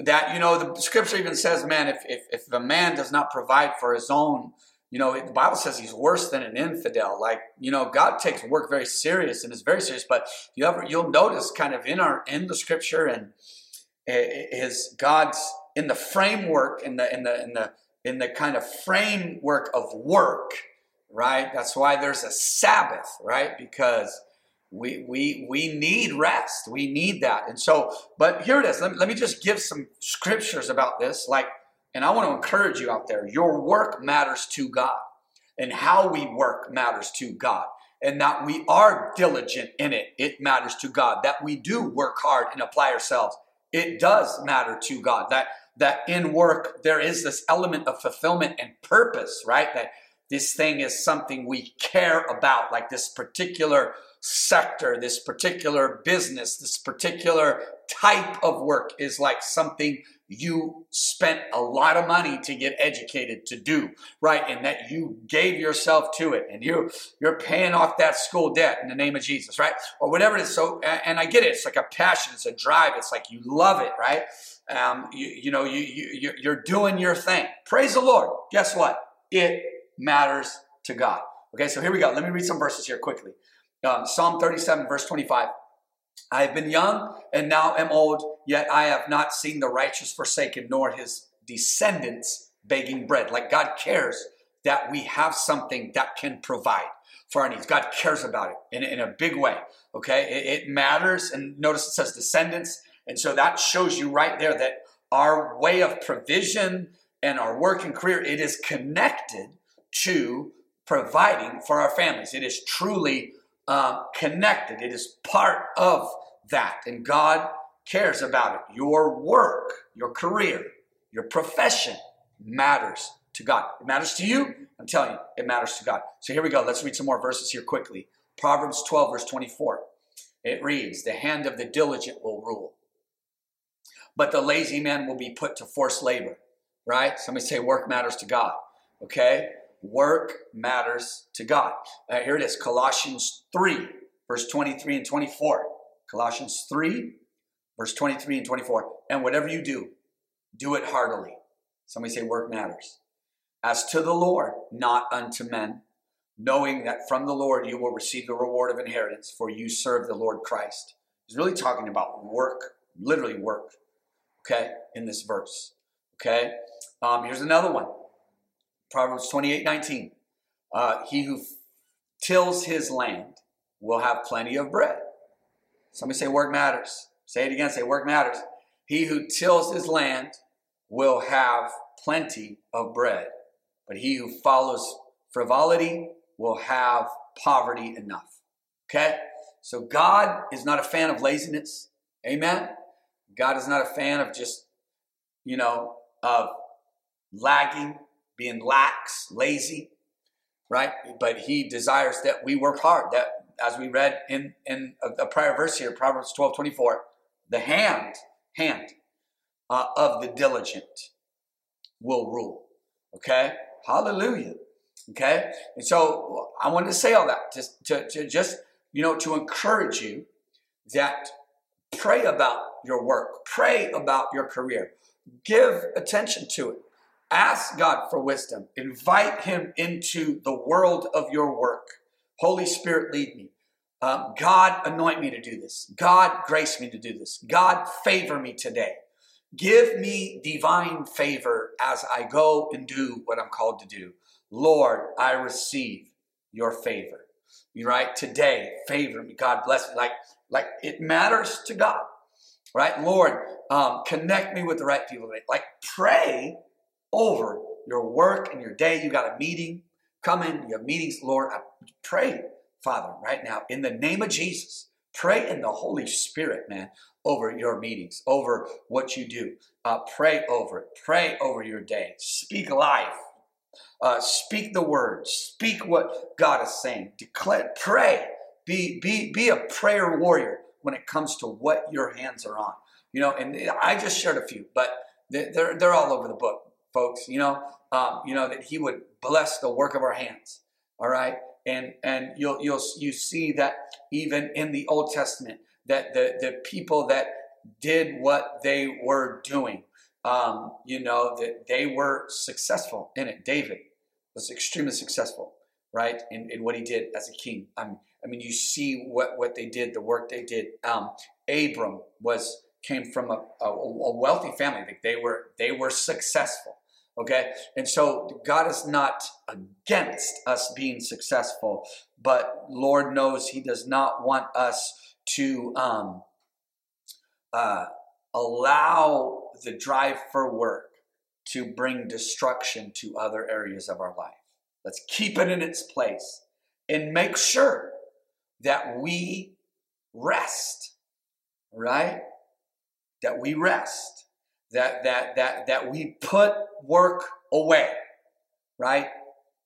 [0.00, 3.30] that you know the scripture even says man if if, if the man does not
[3.30, 4.52] provide for his own
[4.90, 8.44] you know the bible says he's worse than an infidel like you know god takes
[8.44, 12.00] work very serious and is very serious but you ever you'll notice kind of in
[12.00, 13.32] our in the scripture and
[14.06, 17.72] eh, eh, is god's in the framework in the in the in the
[18.04, 20.52] in the kind of framework of work
[21.16, 21.50] right?
[21.52, 23.56] That's why there's a Sabbath, right?
[23.58, 24.20] Because
[24.70, 26.68] we we we need rest.
[26.70, 27.48] We need that.
[27.48, 28.80] And so, but here it is.
[28.80, 31.26] Let me, let me just give some scriptures about this.
[31.28, 31.46] Like,
[31.96, 33.26] and I want to encourage you out there.
[33.26, 34.98] Your work matters to God,
[35.58, 37.64] and how we work matters to God.
[38.02, 41.22] And that we are diligent in it, it matters to God.
[41.22, 43.34] That we do work hard and apply ourselves,
[43.72, 45.28] it does matter to God.
[45.30, 45.46] That
[45.78, 49.72] that in work there is this element of fulfillment and purpose, right?
[49.72, 49.92] That
[50.28, 56.76] this thing is something we care about, like this particular sector, this particular business, this
[56.76, 62.74] particular type of work is like something you spent a lot of money to get
[62.78, 64.42] educated to do, right?
[64.48, 68.78] And that you gave yourself to it and you you're paying off that school debt
[68.82, 69.74] in the name of Jesus, right?
[70.00, 70.54] Or whatever it is.
[70.54, 71.50] So and I get it.
[71.50, 72.92] It's like a passion, it's a drive.
[72.96, 74.24] It's like you love it, right?
[74.68, 77.46] Um, you, you know, you, you you're doing your thing.
[77.64, 78.30] Praise the Lord.
[78.50, 78.98] Guess what?
[79.30, 79.62] It
[79.98, 81.20] matters to God.
[81.54, 82.10] Okay, so here we go.
[82.10, 83.32] Let me read some verses here quickly.
[83.84, 85.48] Um, Psalm 37, verse 25.
[86.30, 90.12] I have been young and now am old, yet I have not seen the righteous
[90.12, 93.30] forsaken, nor his descendants begging bread.
[93.30, 94.22] Like God cares
[94.64, 96.86] that we have something that can provide
[97.28, 97.66] for our needs.
[97.66, 99.56] God cares about it in, in a big way.
[99.94, 101.30] Okay, it, it matters.
[101.30, 102.82] And notice it says descendants.
[103.06, 104.78] And so that shows you right there that
[105.12, 106.88] our way of provision
[107.22, 109.50] and our work and career, it is connected
[110.02, 110.52] to
[110.86, 112.34] providing for our families.
[112.34, 113.32] It is truly
[113.68, 116.08] uh, connected, it is part of
[116.50, 116.80] that.
[116.86, 117.48] And God
[117.84, 118.76] cares about it.
[118.76, 120.64] Your work, your career,
[121.12, 121.96] your profession
[122.44, 123.66] matters to God.
[123.80, 124.54] It matters to you.
[124.78, 126.00] I'm telling you, it matters to God.
[126.20, 126.62] So here we go.
[126.62, 128.08] Let's read some more verses here quickly.
[128.38, 129.80] Proverbs 12, verse 24.
[130.44, 132.74] It reads, The hand of the diligent will rule,
[134.16, 136.38] but the lazy man will be put to forced labor.
[136.86, 137.18] Right?
[137.18, 138.52] Somebody say work matters to God.
[139.02, 139.50] Okay?
[139.90, 141.72] Work matters to God.
[142.10, 143.88] Uh, here it is Colossians 3,
[144.26, 145.64] verse 23 and 24.
[146.10, 147.12] Colossians 3,
[147.78, 148.90] verse 23 and 24.
[149.10, 149.90] And whatever you do,
[150.56, 151.34] do it heartily.
[151.86, 152.98] Somebody say, work matters.
[153.62, 155.82] As to the Lord, not unto men,
[156.36, 160.08] knowing that from the Lord you will receive the reward of inheritance, for you serve
[160.08, 160.94] the Lord Christ.
[161.26, 162.60] He's really talking about work,
[163.00, 163.70] literally work,
[164.40, 165.74] okay, in this verse.
[166.20, 166.54] Okay?
[167.02, 167.86] Um, here's another one
[168.90, 170.10] Proverbs 28 19.
[170.72, 171.42] Uh, he who
[172.22, 173.34] tills his land
[173.80, 174.98] will have plenty of bread.
[175.92, 177.08] Somebody say, work matters.
[177.24, 178.38] Say it again, say, work matters.
[178.86, 180.32] He who tills his land
[180.88, 181.70] will have
[182.02, 183.26] plenty of bread,
[183.88, 184.96] but he who follows
[185.30, 187.06] frivolity will have
[187.42, 188.40] poverty enough.
[188.88, 189.16] Okay?
[189.62, 191.88] So God is not a fan of laziness.
[192.26, 192.68] Amen?
[193.36, 194.66] God is not a fan of just,
[195.44, 196.48] you know, of
[197.32, 197.98] lagging
[198.36, 199.90] being lax, lazy,
[200.68, 200.92] right?
[201.18, 203.12] But he desires that we work hard.
[203.12, 203.28] That,
[203.64, 207.02] as we read in, in a, prior verse here, Proverbs 12 24,
[207.48, 208.14] the hand,
[208.56, 208.90] hand
[209.70, 211.10] uh, of the diligent
[212.00, 212.66] will rule.
[213.14, 213.54] Okay?
[213.86, 214.54] Hallelujah.
[215.10, 215.52] Okay?
[215.76, 218.58] And so I wanted to say all that just to, to just,
[218.92, 220.26] you know, to encourage you
[220.92, 221.28] that
[221.96, 224.92] pray about your work, pray about your career,
[225.44, 226.76] give attention to it.
[227.36, 228.68] Ask God for wisdom.
[228.78, 231.86] Invite Him into the world of your work.
[232.38, 233.50] Holy Spirit, lead me.
[234.00, 235.92] Um, God, anoint me to do this.
[235.98, 237.44] God, grace me to do this.
[237.46, 238.94] God, favor me today.
[239.54, 244.14] Give me divine favor as I go and do what I'm called to do.
[244.50, 246.08] Lord, I receive
[246.52, 247.26] your favor.
[247.74, 249.34] You right today, favor me.
[249.34, 249.94] God bless me.
[249.94, 250.12] Like,
[250.48, 252.00] like it matters to God,
[252.74, 252.98] right?
[253.02, 255.28] Lord, um, connect me with the right people.
[255.50, 256.56] Like, pray
[257.12, 259.02] over your work and your day.
[259.02, 259.82] You got a meeting,
[260.22, 261.20] come in, you have meetings.
[261.22, 261.60] Lord, I
[262.02, 262.42] pray,
[262.82, 266.90] Father, right now, in the name of Jesus, pray in the Holy Spirit, man,
[267.24, 269.56] over your meetings, over what you do.
[269.84, 270.86] Uh, pray over it.
[271.04, 272.14] Pray over your day.
[272.18, 273.14] Speak life.
[274.00, 275.26] Uh, speak the word.
[275.26, 277.12] Speak what God is saying.
[277.18, 277.72] Declare.
[277.80, 278.26] Pray.
[278.64, 282.72] Be be be a prayer warrior when it comes to what your hands are on.
[283.12, 284.90] You know, and I just shared a few, but
[285.30, 286.65] they're they're all over the book
[286.96, 287.28] folks.
[287.28, 290.62] You know, um, you know that He would bless the work of our hands.
[290.98, 293.74] All right, and and you'll you'll you see that
[294.10, 297.26] even in the Old Testament that the the people that
[297.80, 299.82] did what they were doing,
[300.24, 303.44] um, you know that they were successful in it.
[303.44, 303.78] David
[304.34, 305.54] was extremely successful,
[305.92, 307.66] right, in, in what he did as a king.
[307.76, 310.66] Um, I mean, you see what what they did, the work they did.
[310.82, 311.10] Um,
[311.48, 314.98] Abram was came from a, a, a wealthy family.
[315.02, 316.76] They were they were successful.
[317.18, 317.52] Okay.
[317.76, 321.86] And so God is not against us being successful,
[322.20, 326.22] but Lord knows He does not want us to um,
[327.52, 327.86] uh,
[328.34, 330.90] allow the drive for work
[331.46, 334.34] to bring destruction to other areas of our life.
[334.84, 336.42] Let's keep it in its place
[336.88, 337.92] and make sure
[338.60, 339.54] that we
[340.12, 340.96] rest,
[341.72, 342.20] right?
[343.22, 344.25] That we rest
[344.72, 346.52] that that that that we put
[346.82, 347.90] work away
[348.78, 349.08] right?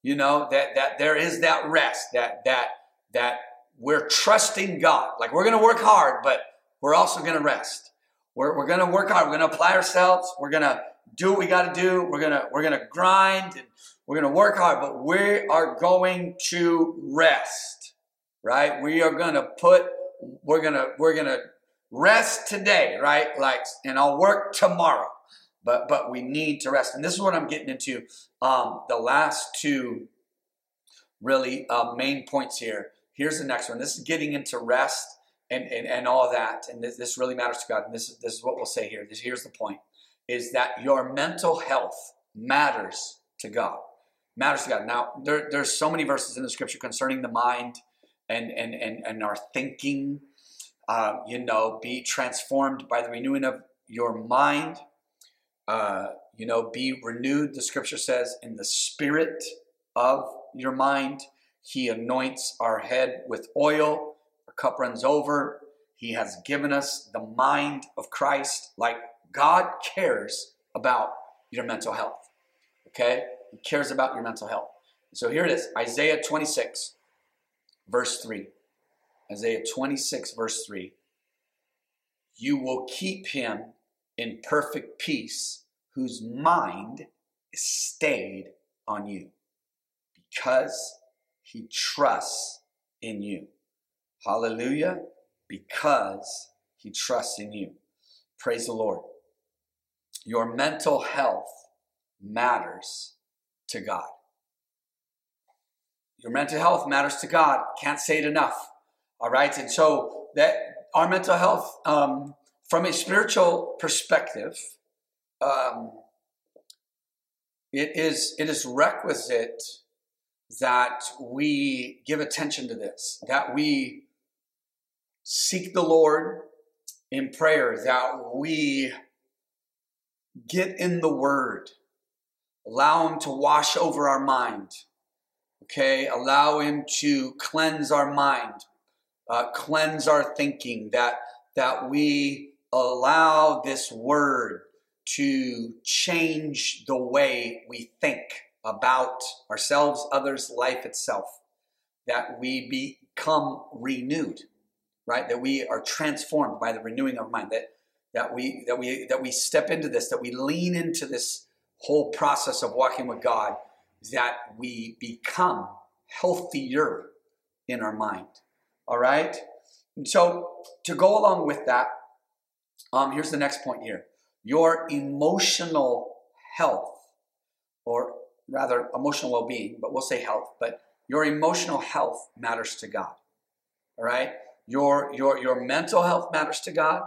[0.02, 2.68] You know that that there is that rest that that
[3.12, 3.38] that
[3.78, 5.14] we're trusting god.
[5.18, 6.40] Like we're going to work hard but
[6.80, 7.90] we're also going to rest.
[8.34, 9.26] We're, we're going to work hard.
[9.26, 10.32] We're going to apply ourselves.
[10.40, 10.80] We're going to
[11.16, 12.04] do what we got to do.
[12.04, 13.66] We're going to we're going to grind and
[14.06, 17.94] we're going to work hard but we are going to rest
[18.42, 18.82] right?
[18.82, 19.86] We are going to put
[20.42, 21.38] we're going to we're going to
[21.90, 23.38] rest today, right?
[23.38, 25.08] Like, and I'll work tomorrow.
[25.62, 28.02] But but we need to rest, and this is what I'm getting into.
[28.40, 30.08] Um, the last two
[31.20, 32.92] really uh, main points here.
[33.12, 33.78] Here's the next one.
[33.78, 35.06] This is getting into rest
[35.50, 37.82] and and, and all that, and this, this really matters to God.
[37.84, 39.06] And this is this is what we'll say here.
[39.08, 39.80] This, here's the point:
[40.28, 43.78] is that your mental health matters to God.
[44.36, 44.86] Matters to God.
[44.86, 47.76] Now there, there's so many verses in the Scripture concerning the mind
[48.30, 50.20] and and and and our thinking
[50.90, 54.76] uh, you know, be transformed by the renewing of your mind.
[55.68, 59.44] Uh, you know, be renewed, the scripture says, in the spirit
[59.94, 61.20] of your mind.
[61.62, 64.16] He anoints our head with oil,
[64.48, 65.60] our cup runs over.
[65.94, 68.72] He has given us the mind of Christ.
[68.76, 68.96] Like
[69.30, 71.10] God cares about
[71.52, 72.30] your mental health.
[72.88, 73.26] Okay?
[73.52, 74.70] He cares about your mental health.
[75.14, 76.96] So here it is Isaiah 26,
[77.88, 78.48] verse 3.
[79.30, 80.92] Isaiah 26, verse 3.
[82.36, 83.72] You will keep him
[84.16, 85.64] in perfect peace,
[85.94, 87.06] whose mind
[87.52, 88.46] is stayed
[88.88, 89.30] on you,
[90.14, 90.98] because
[91.42, 92.60] he trusts
[93.02, 93.48] in you.
[94.24, 94.98] Hallelujah.
[95.48, 97.72] Because he trusts in you.
[98.38, 99.00] Praise the Lord.
[100.24, 101.50] Your mental health
[102.22, 103.14] matters
[103.68, 104.04] to God.
[106.18, 107.64] Your mental health matters to God.
[107.80, 108.68] Can't say it enough.
[109.20, 109.56] All right.
[109.58, 110.54] And so that
[110.94, 112.34] our mental health, um,
[112.68, 114.56] from a spiritual perspective,
[115.40, 115.92] um,
[117.72, 119.62] it is it is requisite
[120.58, 124.04] that we give attention to this, that we
[125.22, 126.40] seek the Lord
[127.10, 128.92] in prayer, that we
[130.48, 131.70] get in the Word,
[132.66, 134.70] allow Him to wash over our mind,
[135.64, 138.64] okay, allow Him to cleanse our mind,
[139.30, 141.14] uh, cleanse our thinking, that,
[141.54, 144.62] that we allow this word
[145.04, 148.20] to change the way we think
[148.64, 151.24] about ourselves, others, life itself,
[152.06, 154.40] that we become renewed,
[155.06, 155.28] right?
[155.28, 157.70] That we are transformed by the renewing of mind, that,
[158.12, 161.46] that, we, that, we, that we step into this, that we lean into this
[161.78, 163.54] whole process of walking with God
[164.12, 165.68] that we become
[166.08, 167.06] healthier
[167.68, 168.26] in our mind.
[168.90, 169.36] All right?
[169.96, 170.48] And so,
[170.84, 171.86] to go along with that,
[172.92, 174.06] um, here's the next point here
[174.42, 176.16] your emotional
[176.56, 176.98] health,
[177.84, 178.14] or
[178.48, 183.14] rather, emotional well being, but we'll say health, but your emotional health matters to God.
[183.96, 184.32] All right?
[184.66, 187.02] Your, your, your mental health matters to God.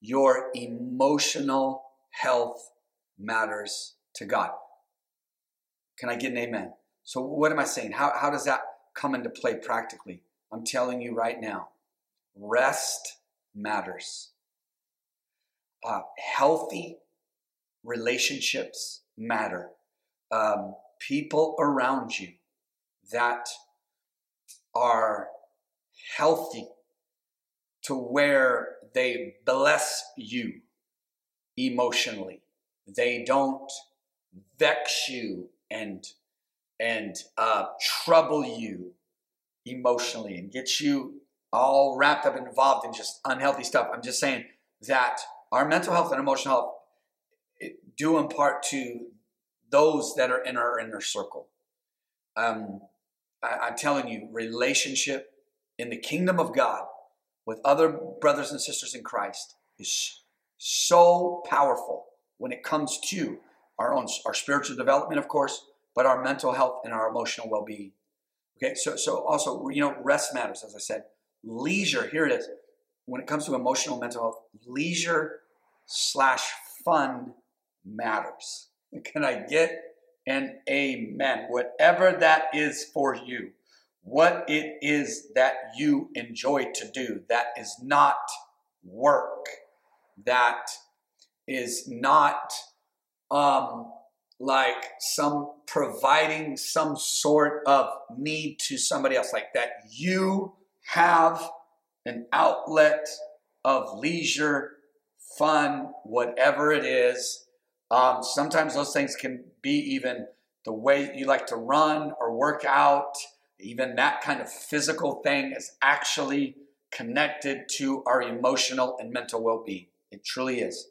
[0.00, 2.70] Your emotional health
[3.18, 4.50] matters to God.
[5.98, 6.72] Can I get an amen?
[7.02, 7.92] So, what am I saying?
[7.92, 8.60] How, how does that
[8.94, 10.22] come into play practically?
[10.54, 11.70] I'm telling you right now
[12.36, 13.18] rest
[13.56, 14.30] matters.
[15.84, 16.02] Uh,
[16.36, 16.98] healthy
[17.82, 19.70] relationships matter.
[20.30, 22.34] Um, people around you
[23.10, 23.48] that
[24.76, 25.26] are
[26.16, 26.68] healthy
[27.82, 30.60] to where they bless you
[31.56, 32.42] emotionally.
[32.86, 33.70] They don't
[34.56, 36.06] vex you and
[36.78, 37.66] and uh,
[38.04, 38.92] trouble you
[39.66, 41.20] emotionally and get you
[41.52, 43.88] all wrapped up and involved in just unhealthy stuff.
[43.92, 44.44] I'm just saying
[44.88, 45.20] that
[45.52, 46.74] our mental health and emotional health
[47.96, 49.06] do impart to
[49.70, 51.48] those that are in our inner circle.
[52.36, 52.80] Um,
[53.42, 55.30] I, I'm telling you, relationship
[55.78, 56.84] in the kingdom of God
[57.46, 60.22] with other brothers and sisters in Christ is
[60.58, 62.06] so powerful
[62.38, 63.38] when it comes to
[63.78, 67.92] our own our spiritual development, of course, but our mental health and our emotional well-being.
[68.56, 71.04] Okay, so so also you know rest matters, as I said.
[71.42, 72.48] Leisure, here it is.
[73.06, 75.40] When it comes to emotional mental health, leisure
[75.86, 76.42] slash
[76.84, 77.34] fun
[77.84, 78.68] matters.
[79.04, 79.82] Can I get
[80.26, 81.46] an amen?
[81.50, 83.50] Whatever that is for you
[84.04, 88.18] what it is that you enjoy to do that is not
[88.84, 89.46] work,
[90.24, 90.66] that
[91.48, 92.52] is not
[93.30, 93.90] um,
[94.44, 100.54] like some providing some sort of need to somebody else, like that you
[100.86, 101.50] have
[102.06, 103.06] an outlet
[103.64, 104.72] of leisure,
[105.38, 107.46] fun, whatever it is.
[107.90, 110.26] Um, sometimes those things can be even
[110.64, 113.14] the way you like to run or work out
[113.60, 116.56] even that kind of physical thing is actually
[116.92, 119.86] connected to our emotional and mental well-being.
[120.10, 120.88] It truly is.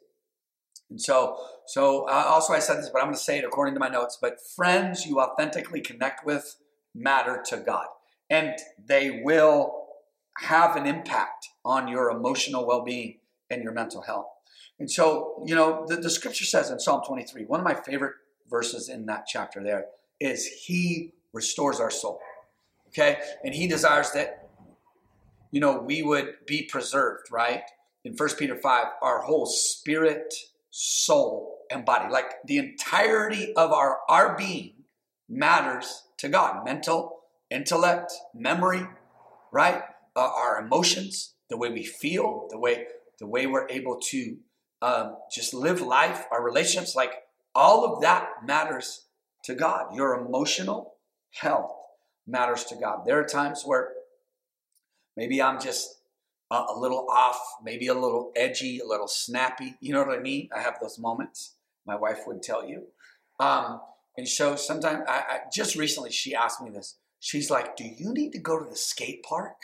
[0.94, 3.74] And so, so uh, also I said this, but I'm going to say it according
[3.74, 4.16] to my notes.
[4.20, 6.54] But friends you authentically connect with
[6.94, 7.86] matter to God,
[8.30, 9.86] and they will
[10.38, 13.18] have an impact on your emotional well-being
[13.50, 14.26] and your mental health.
[14.78, 18.14] And so, you know, the, the scripture says in Psalm 23, one of my favorite
[18.48, 19.86] verses in that chapter there
[20.20, 22.20] is He restores our soul.
[22.88, 23.18] Okay?
[23.42, 24.48] And he desires that,
[25.50, 27.62] you know, we would be preserved, right?
[28.04, 30.32] In 1 Peter 5, our whole spirit,
[30.76, 34.72] soul, and body, like the entirety of our, our being
[35.28, 36.64] matters to God.
[36.64, 38.84] Mental, intellect, memory,
[39.52, 39.82] right?
[40.16, 42.86] Uh, our emotions, the way we feel, the way
[43.20, 44.36] the way we're able to
[44.82, 47.22] um, just live life, our relationships, like
[47.54, 49.06] all of that matters
[49.44, 49.94] to God.
[49.94, 50.94] Your emotional
[51.30, 51.76] health
[52.26, 53.04] matters to God.
[53.06, 53.90] There are times where
[55.16, 56.00] maybe I'm just
[56.54, 59.76] a, a little off, maybe a little edgy, a little snappy.
[59.80, 60.48] You know what I mean?
[60.54, 61.54] I have those moments.
[61.86, 62.84] My wife would tell you.
[63.40, 63.80] Um,
[64.16, 66.96] and so sometimes, I, I, just recently, she asked me this.
[67.18, 69.56] She's like, "Do you need to go to the skate park?"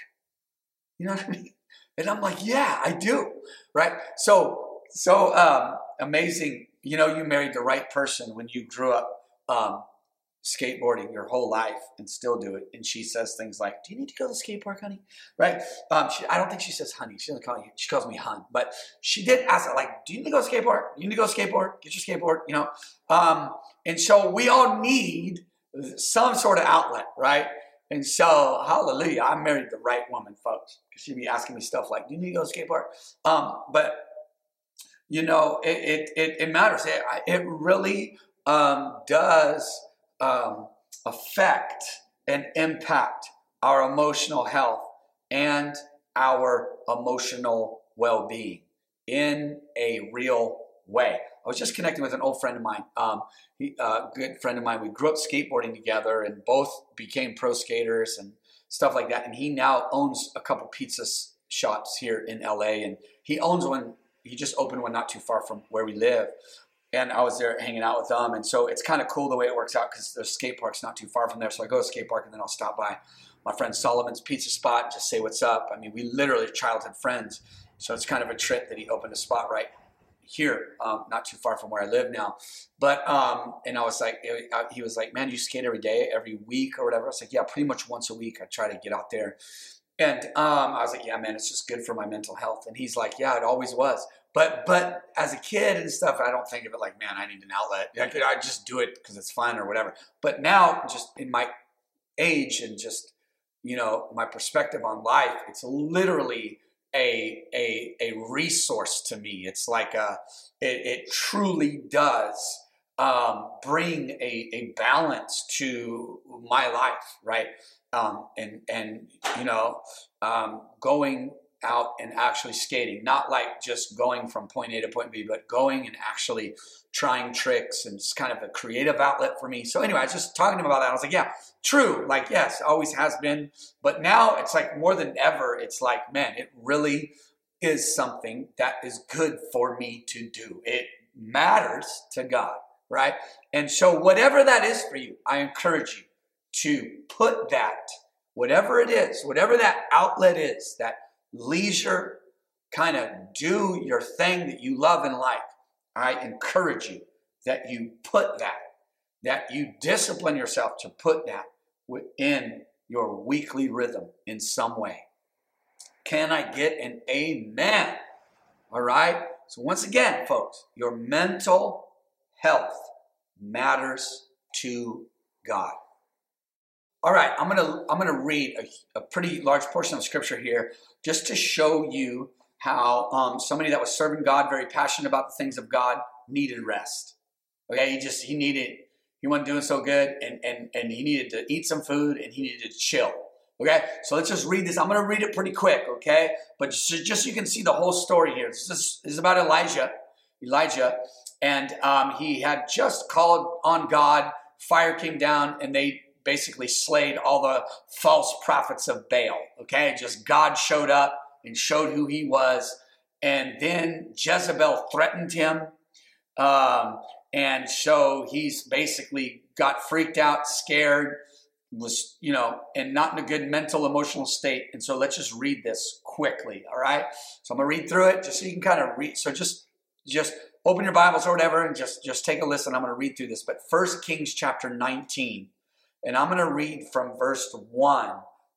[0.98, 1.55] You know what I mean?
[1.96, 3.33] And I'm like, "Yeah, I do."
[3.74, 3.92] Right?
[4.16, 6.66] So, so um, amazing.
[6.83, 9.09] You know, you married the right person when you grew up
[9.48, 9.83] um,
[10.42, 12.64] skateboarding your whole life and still do it.
[12.72, 15.03] And she says things like, "Do you need to go to the skate park, honey?"
[15.38, 15.62] Right?
[15.90, 17.16] Um, she, I don't think she says honey.
[17.18, 17.70] She doesn't call me.
[17.76, 18.44] She calls me hun.
[18.50, 20.92] But she did ask like, "Do you need to go to skate park?
[20.96, 21.81] You need to go skateboard.
[21.83, 22.68] Get your skateboard." You know.
[23.09, 23.50] Um,
[23.87, 25.40] and so we all need
[25.96, 27.46] some sort of outlet, right?
[27.90, 31.90] And so, hallelujah, I married the right woman, folks, because she'd be asking me stuff
[31.90, 32.87] like, "Do you need to go to skate park?"
[33.25, 34.06] Um, but
[35.08, 36.87] you know, it it, it, it matters.
[36.87, 39.87] It, it really um, does
[40.21, 40.68] um,
[41.06, 41.85] affect
[42.27, 43.27] and impact
[43.62, 44.87] our emotional health
[45.31, 45.75] and
[46.16, 48.62] our emotional well being
[49.06, 51.18] in a real way.
[51.44, 53.23] I was just connecting with an old friend of mine, um,
[53.58, 53.77] he,
[54.14, 54.83] good friend of mine.
[54.83, 58.33] We grew up skateboarding together and both became pro skaters and
[58.68, 59.25] stuff like that.
[59.25, 61.04] And he now owns a couple pizza
[61.48, 63.94] shops here in LA, and he owns one.
[64.23, 66.29] He just opened one not too far from where we live
[66.93, 68.35] and I was there hanging out with them.
[68.35, 70.83] And so it's kind of cool the way it works out because the skate park's
[70.83, 71.51] not too far from there.
[71.51, 72.99] So I go to skate park and then I'll stop by
[73.45, 75.71] my friend Solomon's Pizza Spot and just say what's up.
[75.75, 77.41] I mean, we literally are childhood friends.
[77.79, 79.69] So it's kind of a trip that he opened a spot right
[80.23, 82.37] here, um, not too far from where I live now.
[82.79, 84.19] But um, and I was like,
[84.53, 87.05] uh, he was like, man, you skate every day, every week or whatever.
[87.05, 88.38] I was like, yeah, pretty much once a week.
[88.43, 89.37] I try to get out there.
[89.99, 92.65] And um, I was like, yeah, man, it's just good for my mental health.
[92.67, 94.07] And he's like, yeah, it always was.
[94.33, 97.26] But but as a kid and stuff, I don't think of it like, man, I
[97.26, 97.90] need an outlet.
[98.00, 99.94] I could I just do it because it's fun or whatever.
[100.22, 101.48] But now, just in my
[102.18, 103.12] age and just
[103.62, 106.58] you know my perspective on life, it's literally
[106.94, 109.44] a a a resource to me.
[109.46, 110.18] It's like a
[110.60, 112.60] it, it truly does
[113.00, 117.46] um, bring a, a balance to my life, right?
[117.92, 119.08] Um, and and
[119.38, 119.81] you know
[120.22, 121.33] um, going
[121.63, 125.46] out and actually skating, not like just going from point A to point B, but
[125.48, 126.54] going and actually
[126.92, 129.65] trying tricks and it's kind of a creative outlet for me.
[129.65, 130.90] So anyway, I was just talking to him about that.
[130.90, 131.33] I was like, yeah,
[131.63, 132.06] true.
[132.08, 133.50] Like, yes, always has been.
[133.83, 137.13] But now it's like more than ever, it's like, man, it really
[137.61, 140.63] is something that is good for me to do.
[140.65, 142.56] It matters to God,
[142.88, 143.15] right?
[143.52, 146.04] And so whatever that is for you, I encourage you
[146.52, 147.88] to put that,
[148.35, 150.94] whatever it is, whatever that outlet is, that
[151.33, 152.18] leisure,
[152.72, 155.38] kind of do your thing that you love and like.
[155.94, 157.02] I encourage you
[157.46, 158.58] that you put that,
[159.22, 161.44] that you discipline yourself to put that
[161.88, 165.04] within your weekly rhythm in some way.
[166.04, 167.96] Can I get an amen?
[168.72, 169.24] All right.
[169.48, 171.87] So, once again, folks, your mental
[172.38, 172.76] health
[173.40, 174.26] matters
[174.56, 175.06] to
[175.46, 175.72] God.
[177.03, 180.73] All right, I'm gonna I'm gonna read a, a pretty large portion of scripture here
[181.03, 185.35] just to show you how um, somebody that was serving God, very passionate about the
[185.42, 185.98] things of God,
[186.29, 187.17] needed rest.
[187.73, 188.77] Okay, he just he needed
[189.23, 192.35] he wasn't doing so good, and and and he needed to eat some food, and
[192.35, 193.13] he needed to chill.
[193.59, 194.77] Okay, so let's just read this.
[194.77, 195.85] I'm to read it pretty quick.
[195.96, 198.48] Okay, but just, just so you can see the whole story here.
[198.48, 199.90] This is, this is about Elijah.
[200.42, 200.98] Elijah,
[201.40, 204.33] and um, he had just called on God.
[204.59, 209.37] Fire came down, and they basically slayed all the false prophets of Baal.
[209.62, 212.72] Okay, just God showed up and showed who he was.
[213.20, 215.62] And then Jezebel threatened him.
[216.38, 217.00] Um,
[217.33, 221.16] and so he's basically got freaked out, scared,
[221.72, 224.66] was, you know, and not in a good mental, emotional state.
[224.72, 226.62] And so let's just read this quickly.
[226.72, 227.06] All right.
[227.42, 229.18] So I'm going to read through it just so you can kind of read.
[229.18, 229.66] So just,
[230.06, 230.33] just
[230.64, 232.72] open your Bibles or whatever and just, just take a listen.
[232.72, 233.42] I'm going to read through this.
[233.42, 235.48] But First Kings chapter 19
[236.05, 238.11] and I'm going to read from verse 1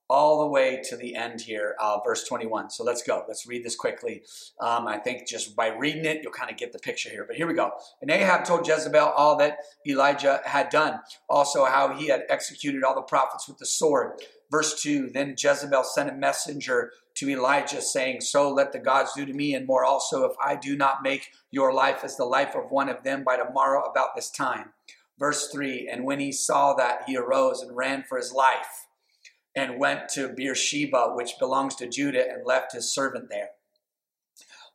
[0.09, 2.69] all the way to the end here, uh, verse 21.
[2.69, 3.23] So let's go.
[3.27, 4.21] Let's read this quickly.
[4.59, 7.25] Um, I think just by reading it, you'll kind of get the picture here.
[7.25, 7.71] But here we go.
[8.01, 12.95] And Ahab told Jezebel all that Elijah had done, also how he had executed all
[12.95, 14.21] the prophets with the sword.
[14.51, 19.25] Verse 2 Then Jezebel sent a messenger to Elijah, saying, So let the gods do
[19.25, 22.55] to me, and more also, if I do not make your life as the life
[22.55, 24.73] of one of them by tomorrow about this time.
[25.19, 28.87] Verse 3 And when he saw that, he arose and ran for his life
[29.55, 33.49] and went to Beersheba, which belongs to Judah, and left his servant there.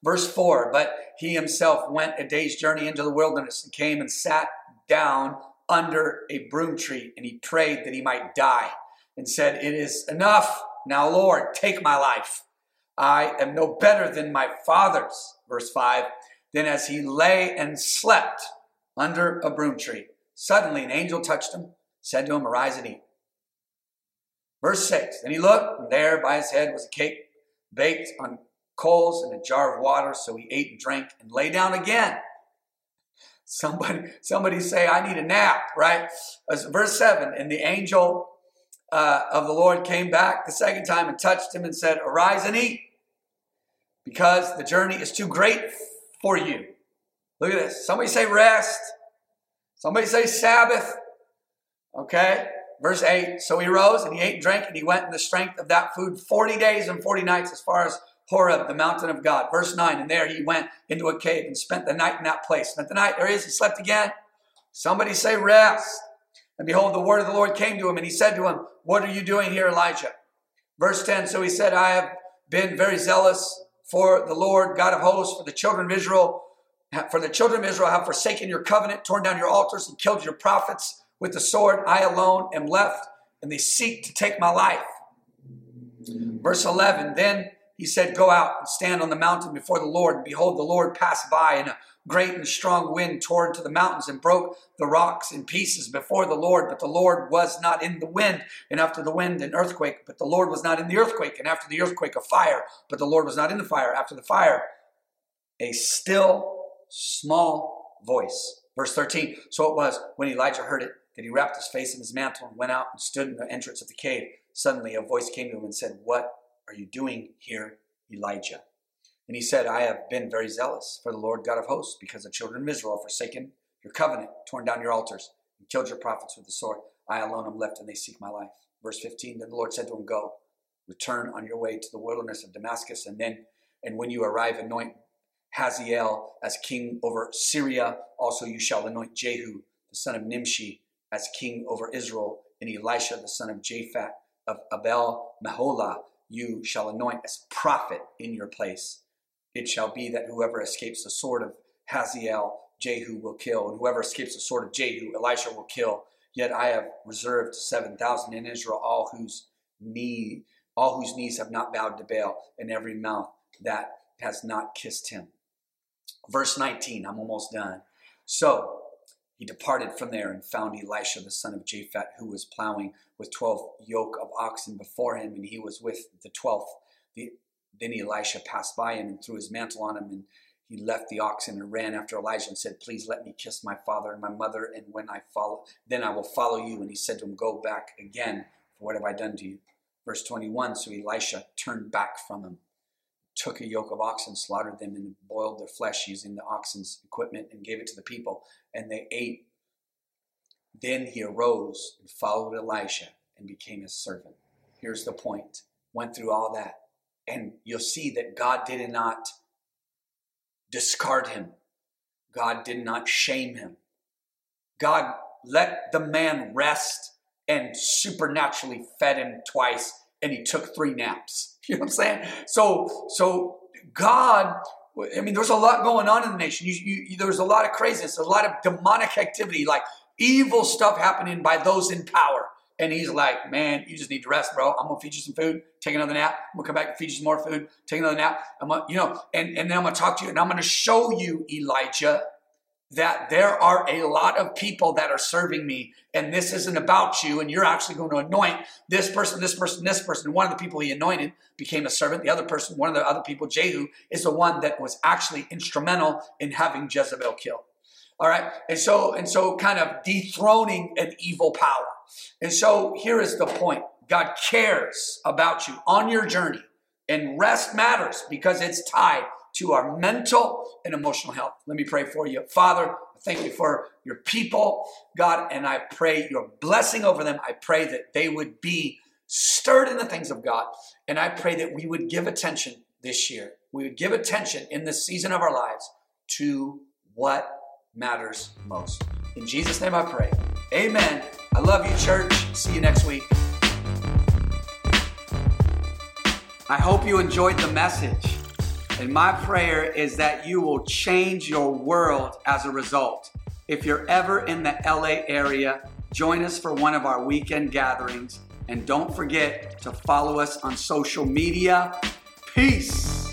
[0.05, 4.11] Verse 4 But he himself went a day's journey into the wilderness and came and
[4.11, 4.49] sat
[4.89, 5.37] down
[5.69, 8.71] under a broom tree, and he prayed that he might die,
[9.17, 10.63] and said, It is enough.
[10.87, 12.43] Now, Lord, take my life.
[12.97, 15.35] I am no better than my fathers.
[15.49, 16.05] Verse 5
[16.55, 18.43] Then as he lay and slept
[18.97, 20.07] under a broom tree,
[20.41, 21.71] Suddenly, an angel touched him,
[22.01, 23.03] said to him, Arise and eat.
[24.63, 27.31] Verse 6 Then he looked, and there by his head was a cake
[27.75, 28.39] baked on
[28.77, 30.15] coals and a jar of water.
[30.15, 32.19] So he ate and drank and lay down again.
[33.47, 36.09] Somebody, somebody say, I need a nap, right?
[36.69, 38.29] Verse 7 And the angel
[38.93, 42.45] uh, of the Lord came back the second time and touched him and said, Arise
[42.45, 42.81] and eat,
[44.05, 45.63] because the journey is too great
[46.23, 46.67] for you.
[47.41, 47.85] Look at this.
[47.85, 48.81] Somebody say, Rest.
[49.79, 50.97] Somebody say Sabbath.
[51.97, 52.49] Okay.
[52.83, 55.19] Verse 8 So he rose and he ate and drank and he went in the
[55.19, 57.99] strength of that food 40 days and 40 nights as far as
[58.29, 59.49] Horeb, the mountain of God.
[59.51, 62.45] Verse 9 And there he went into a cave and spent the night in that
[62.45, 62.71] place.
[62.71, 63.15] Spent the night.
[63.17, 63.45] There he is.
[63.45, 64.13] He slept again.
[64.73, 65.99] Somebody say rest.
[66.59, 68.67] And behold, the word of the Lord came to him and he said to him,
[68.85, 70.13] What are you doing here, Elijah?
[70.79, 72.11] Verse 10 So he said, I have
[72.51, 76.43] been very zealous for the Lord God of hosts, for the children of Israel
[77.11, 80.25] for the children of Israel have forsaken your covenant, torn down your altars, and killed
[80.25, 81.81] your prophets with the sword.
[81.87, 83.07] I alone am left,
[83.43, 84.85] and they seek to take my life.
[86.43, 90.25] Verse 11 Then he said, Go out and stand on the mountain before the Lord.
[90.25, 91.77] Behold, the Lord passed by, and a
[92.07, 96.27] great and strong wind tore into the mountains and broke the rocks in pieces before
[96.27, 96.69] the Lord.
[96.69, 98.45] But the Lord was not in the wind.
[98.71, 100.07] And after the wind, an earthquake.
[100.07, 101.39] But the Lord was not in the earthquake.
[101.39, 102.63] And after the earthquake, a fire.
[102.89, 103.95] But the Lord was not in the fire.
[103.95, 104.63] After the fire,
[105.61, 106.58] a still
[106.91, 108.63] small voice.
[108.77, 112.01] Verse 13 So it was when Elijah heard it that he wrapped his face in
[112.01, 114.29] his mantle and went out and stood in the entrance of the cave.
[114.53, 116.33] Suddenly a voice came to him and said, What
[116.69, 117.79] are you doing here,
[118.13, 118.61] Elijah?
[119.27, 122.23] And he said, I have been very zealous for the Lord God of hosts, because
[122.23, 123.53] the children of Israel have forsaken
[123.85, 126.79] your covenant, torn down your altars, and killed your prophets with the sword.
[127.09, 128.49] I alone am left, and they seek my life.
[128.83, 130.35] Verse 15 Then the Lord said to him, Go,
[130.87, 133.45] return on your way to the wilderness of Damascus, and then,
[133.85, 134.95] and when you arrive, anoint
[135.51, 137.99] Hazael as king over Syria.
[138.19, 140.83] Also, you shall anoint Jehu, the son of Nimshi,
[141.13, 144.11] as king over Israel, and Elisha, the son of Japhat
[144.47, 149.03] of Abel Meholah, you shall anoint as prophet in your place.
[149.55, 151.55] It shall be that whoever escapes the sword of
[151.87, 156.05] Hazael, Jehu will kill, and whoever escapes the sword of Jehu, Elisha will kill.
[156.35, 159.49] Yet I have reserved seven thousand in Israel, all whose
[159.81, 160.45] knee,
[160.77, 163.31] all whose knees have not bowed to Baal, and every mouth
[163.63, 165.29] that has not kissed him.
[166.29, 167.83] Verse 19, I'm almost done.
[168.27, 168.79] So
[169.39, 173.31] he departed from there and found Elisha the son of Japhat, who was plowing with
[173.31, 176.75] twelve yoke of oxen before him, and he was with the twelfth.
[177.15, 177.33] The,
[177.81, 180.25] then Elisha passed by him and threw his mantle on him, and
[180.69, 183.77] he left the oxen and ran after Elijah and said, Please let me kiss my
[183.87, 186.81] father and my mother, and when I follow, then I will follow you.
[186.81, 188.45] And he said to him, Go back again,
[188.77, 189.59] for what have I done to you?
[190.05, 192.59] Verse 21 So Elisha turned back from him,
[193.39, 197.49] took a yoke of oxen, slaughtered them, and boiled their flesh using the oxen's equipment,
[197.53, 198.43] and gave it to the people,
[198.75, 199.47] and they ate.
[200.81, 203.07] Then he arose and followed Elisha
[203.39, 204.35] and became his servant.
[204.81, 205.63] Here's the point.
[205.93, 206.75] Went through all that.
[207.27, 209.29] And you'll see that God did not
[210.71, 211.51] discard him.
[212.33, 213.77] God did not shame him.
[214.79, 215.15] God
[215.45, 217.13] let the man rest
[217.49, 219.93] and supernaturally fed him twice
[220.23, 221.55] and he took three naps.
[221.69, 222.29] You know what I'm saying?
[222.47, 223.59] So, so
[223.93, 224.57] God,
[225.15, 226.67] I mean, there's a lot going on in the nation.
[226.67, 229.83] You, you, there's a lot of craziness, a lot of demonic activity, like
[230.19, 232.47] evil stuff happening by those in power.
[232.79, 234.73] And he's like, man, you just need to rest, bro.
[234.81, 236.39] I'm gonna feed you some food, take another nap.
[236.55, 238.41] I'm gonna come back and feed you some more food, take another nap.
[238.63, 240.63] I'm gonna, you know, and, and then I'm gonna talk to you and I'm gonna
[240.63, 242.23] show you, Elijah,
[242.91, 247.23] that there are a lot of people that are serving me, and this isn't about
[247.23, 248.57] you, and you're actually going to anoint
[248.89, 250.33] this person, this person, this person.
[250.33, 252.23] one of the people he anointed became a servant.
[252.23, 255.47] The other person, one of the other people, Jehu, is the one that was actually
[255.51, 257.61] instrumental in having Jezebel killed.
[258.19, 258.51] All right.
[258.69, 261.87] And so, and so kind of dethroning an evil power.
[262.41, 263.83] And so here is the point.
[264.09, 266.63] God cares about you on your journey
[267.09, 269.25] and rest matters because it's tied
[269.59, 271.55] to our mental and emotional health.
[271.67, 272.45] Let me pray for you.
[272.49, 274.85] Father, thank you for your people,
[275.17, 277.41] God, and I pray your blessing over them.
[277.47, 280.67] I pray that they would be stirred in the things of God.
[281.07, 283.53] And I pray that we would give attention this year.
[283.73, 285.89] We would give attention in this season of our lives
[286.39, 286.81] to
[287.15, 287.61] what
[287.95, 289.03] matters most.
[289.37, 290.31] In Jesus' name I pray.
[290.73, 291.23] Amen.
[291.55, 292.33] I love you, church.
[292.55, 293.25] See you next week.
[296.71, 298.39] I hope you enjoyed the message.
[299.01, 303.31] And my prayer is that you will change your world as a result.
[303.69, 308.41] If you're ever in the LA area, join us for one of our weekend gatherings.
[308.67, 312.01] And don't forget to follow us on social media.
[312.55, 313.28] Peace.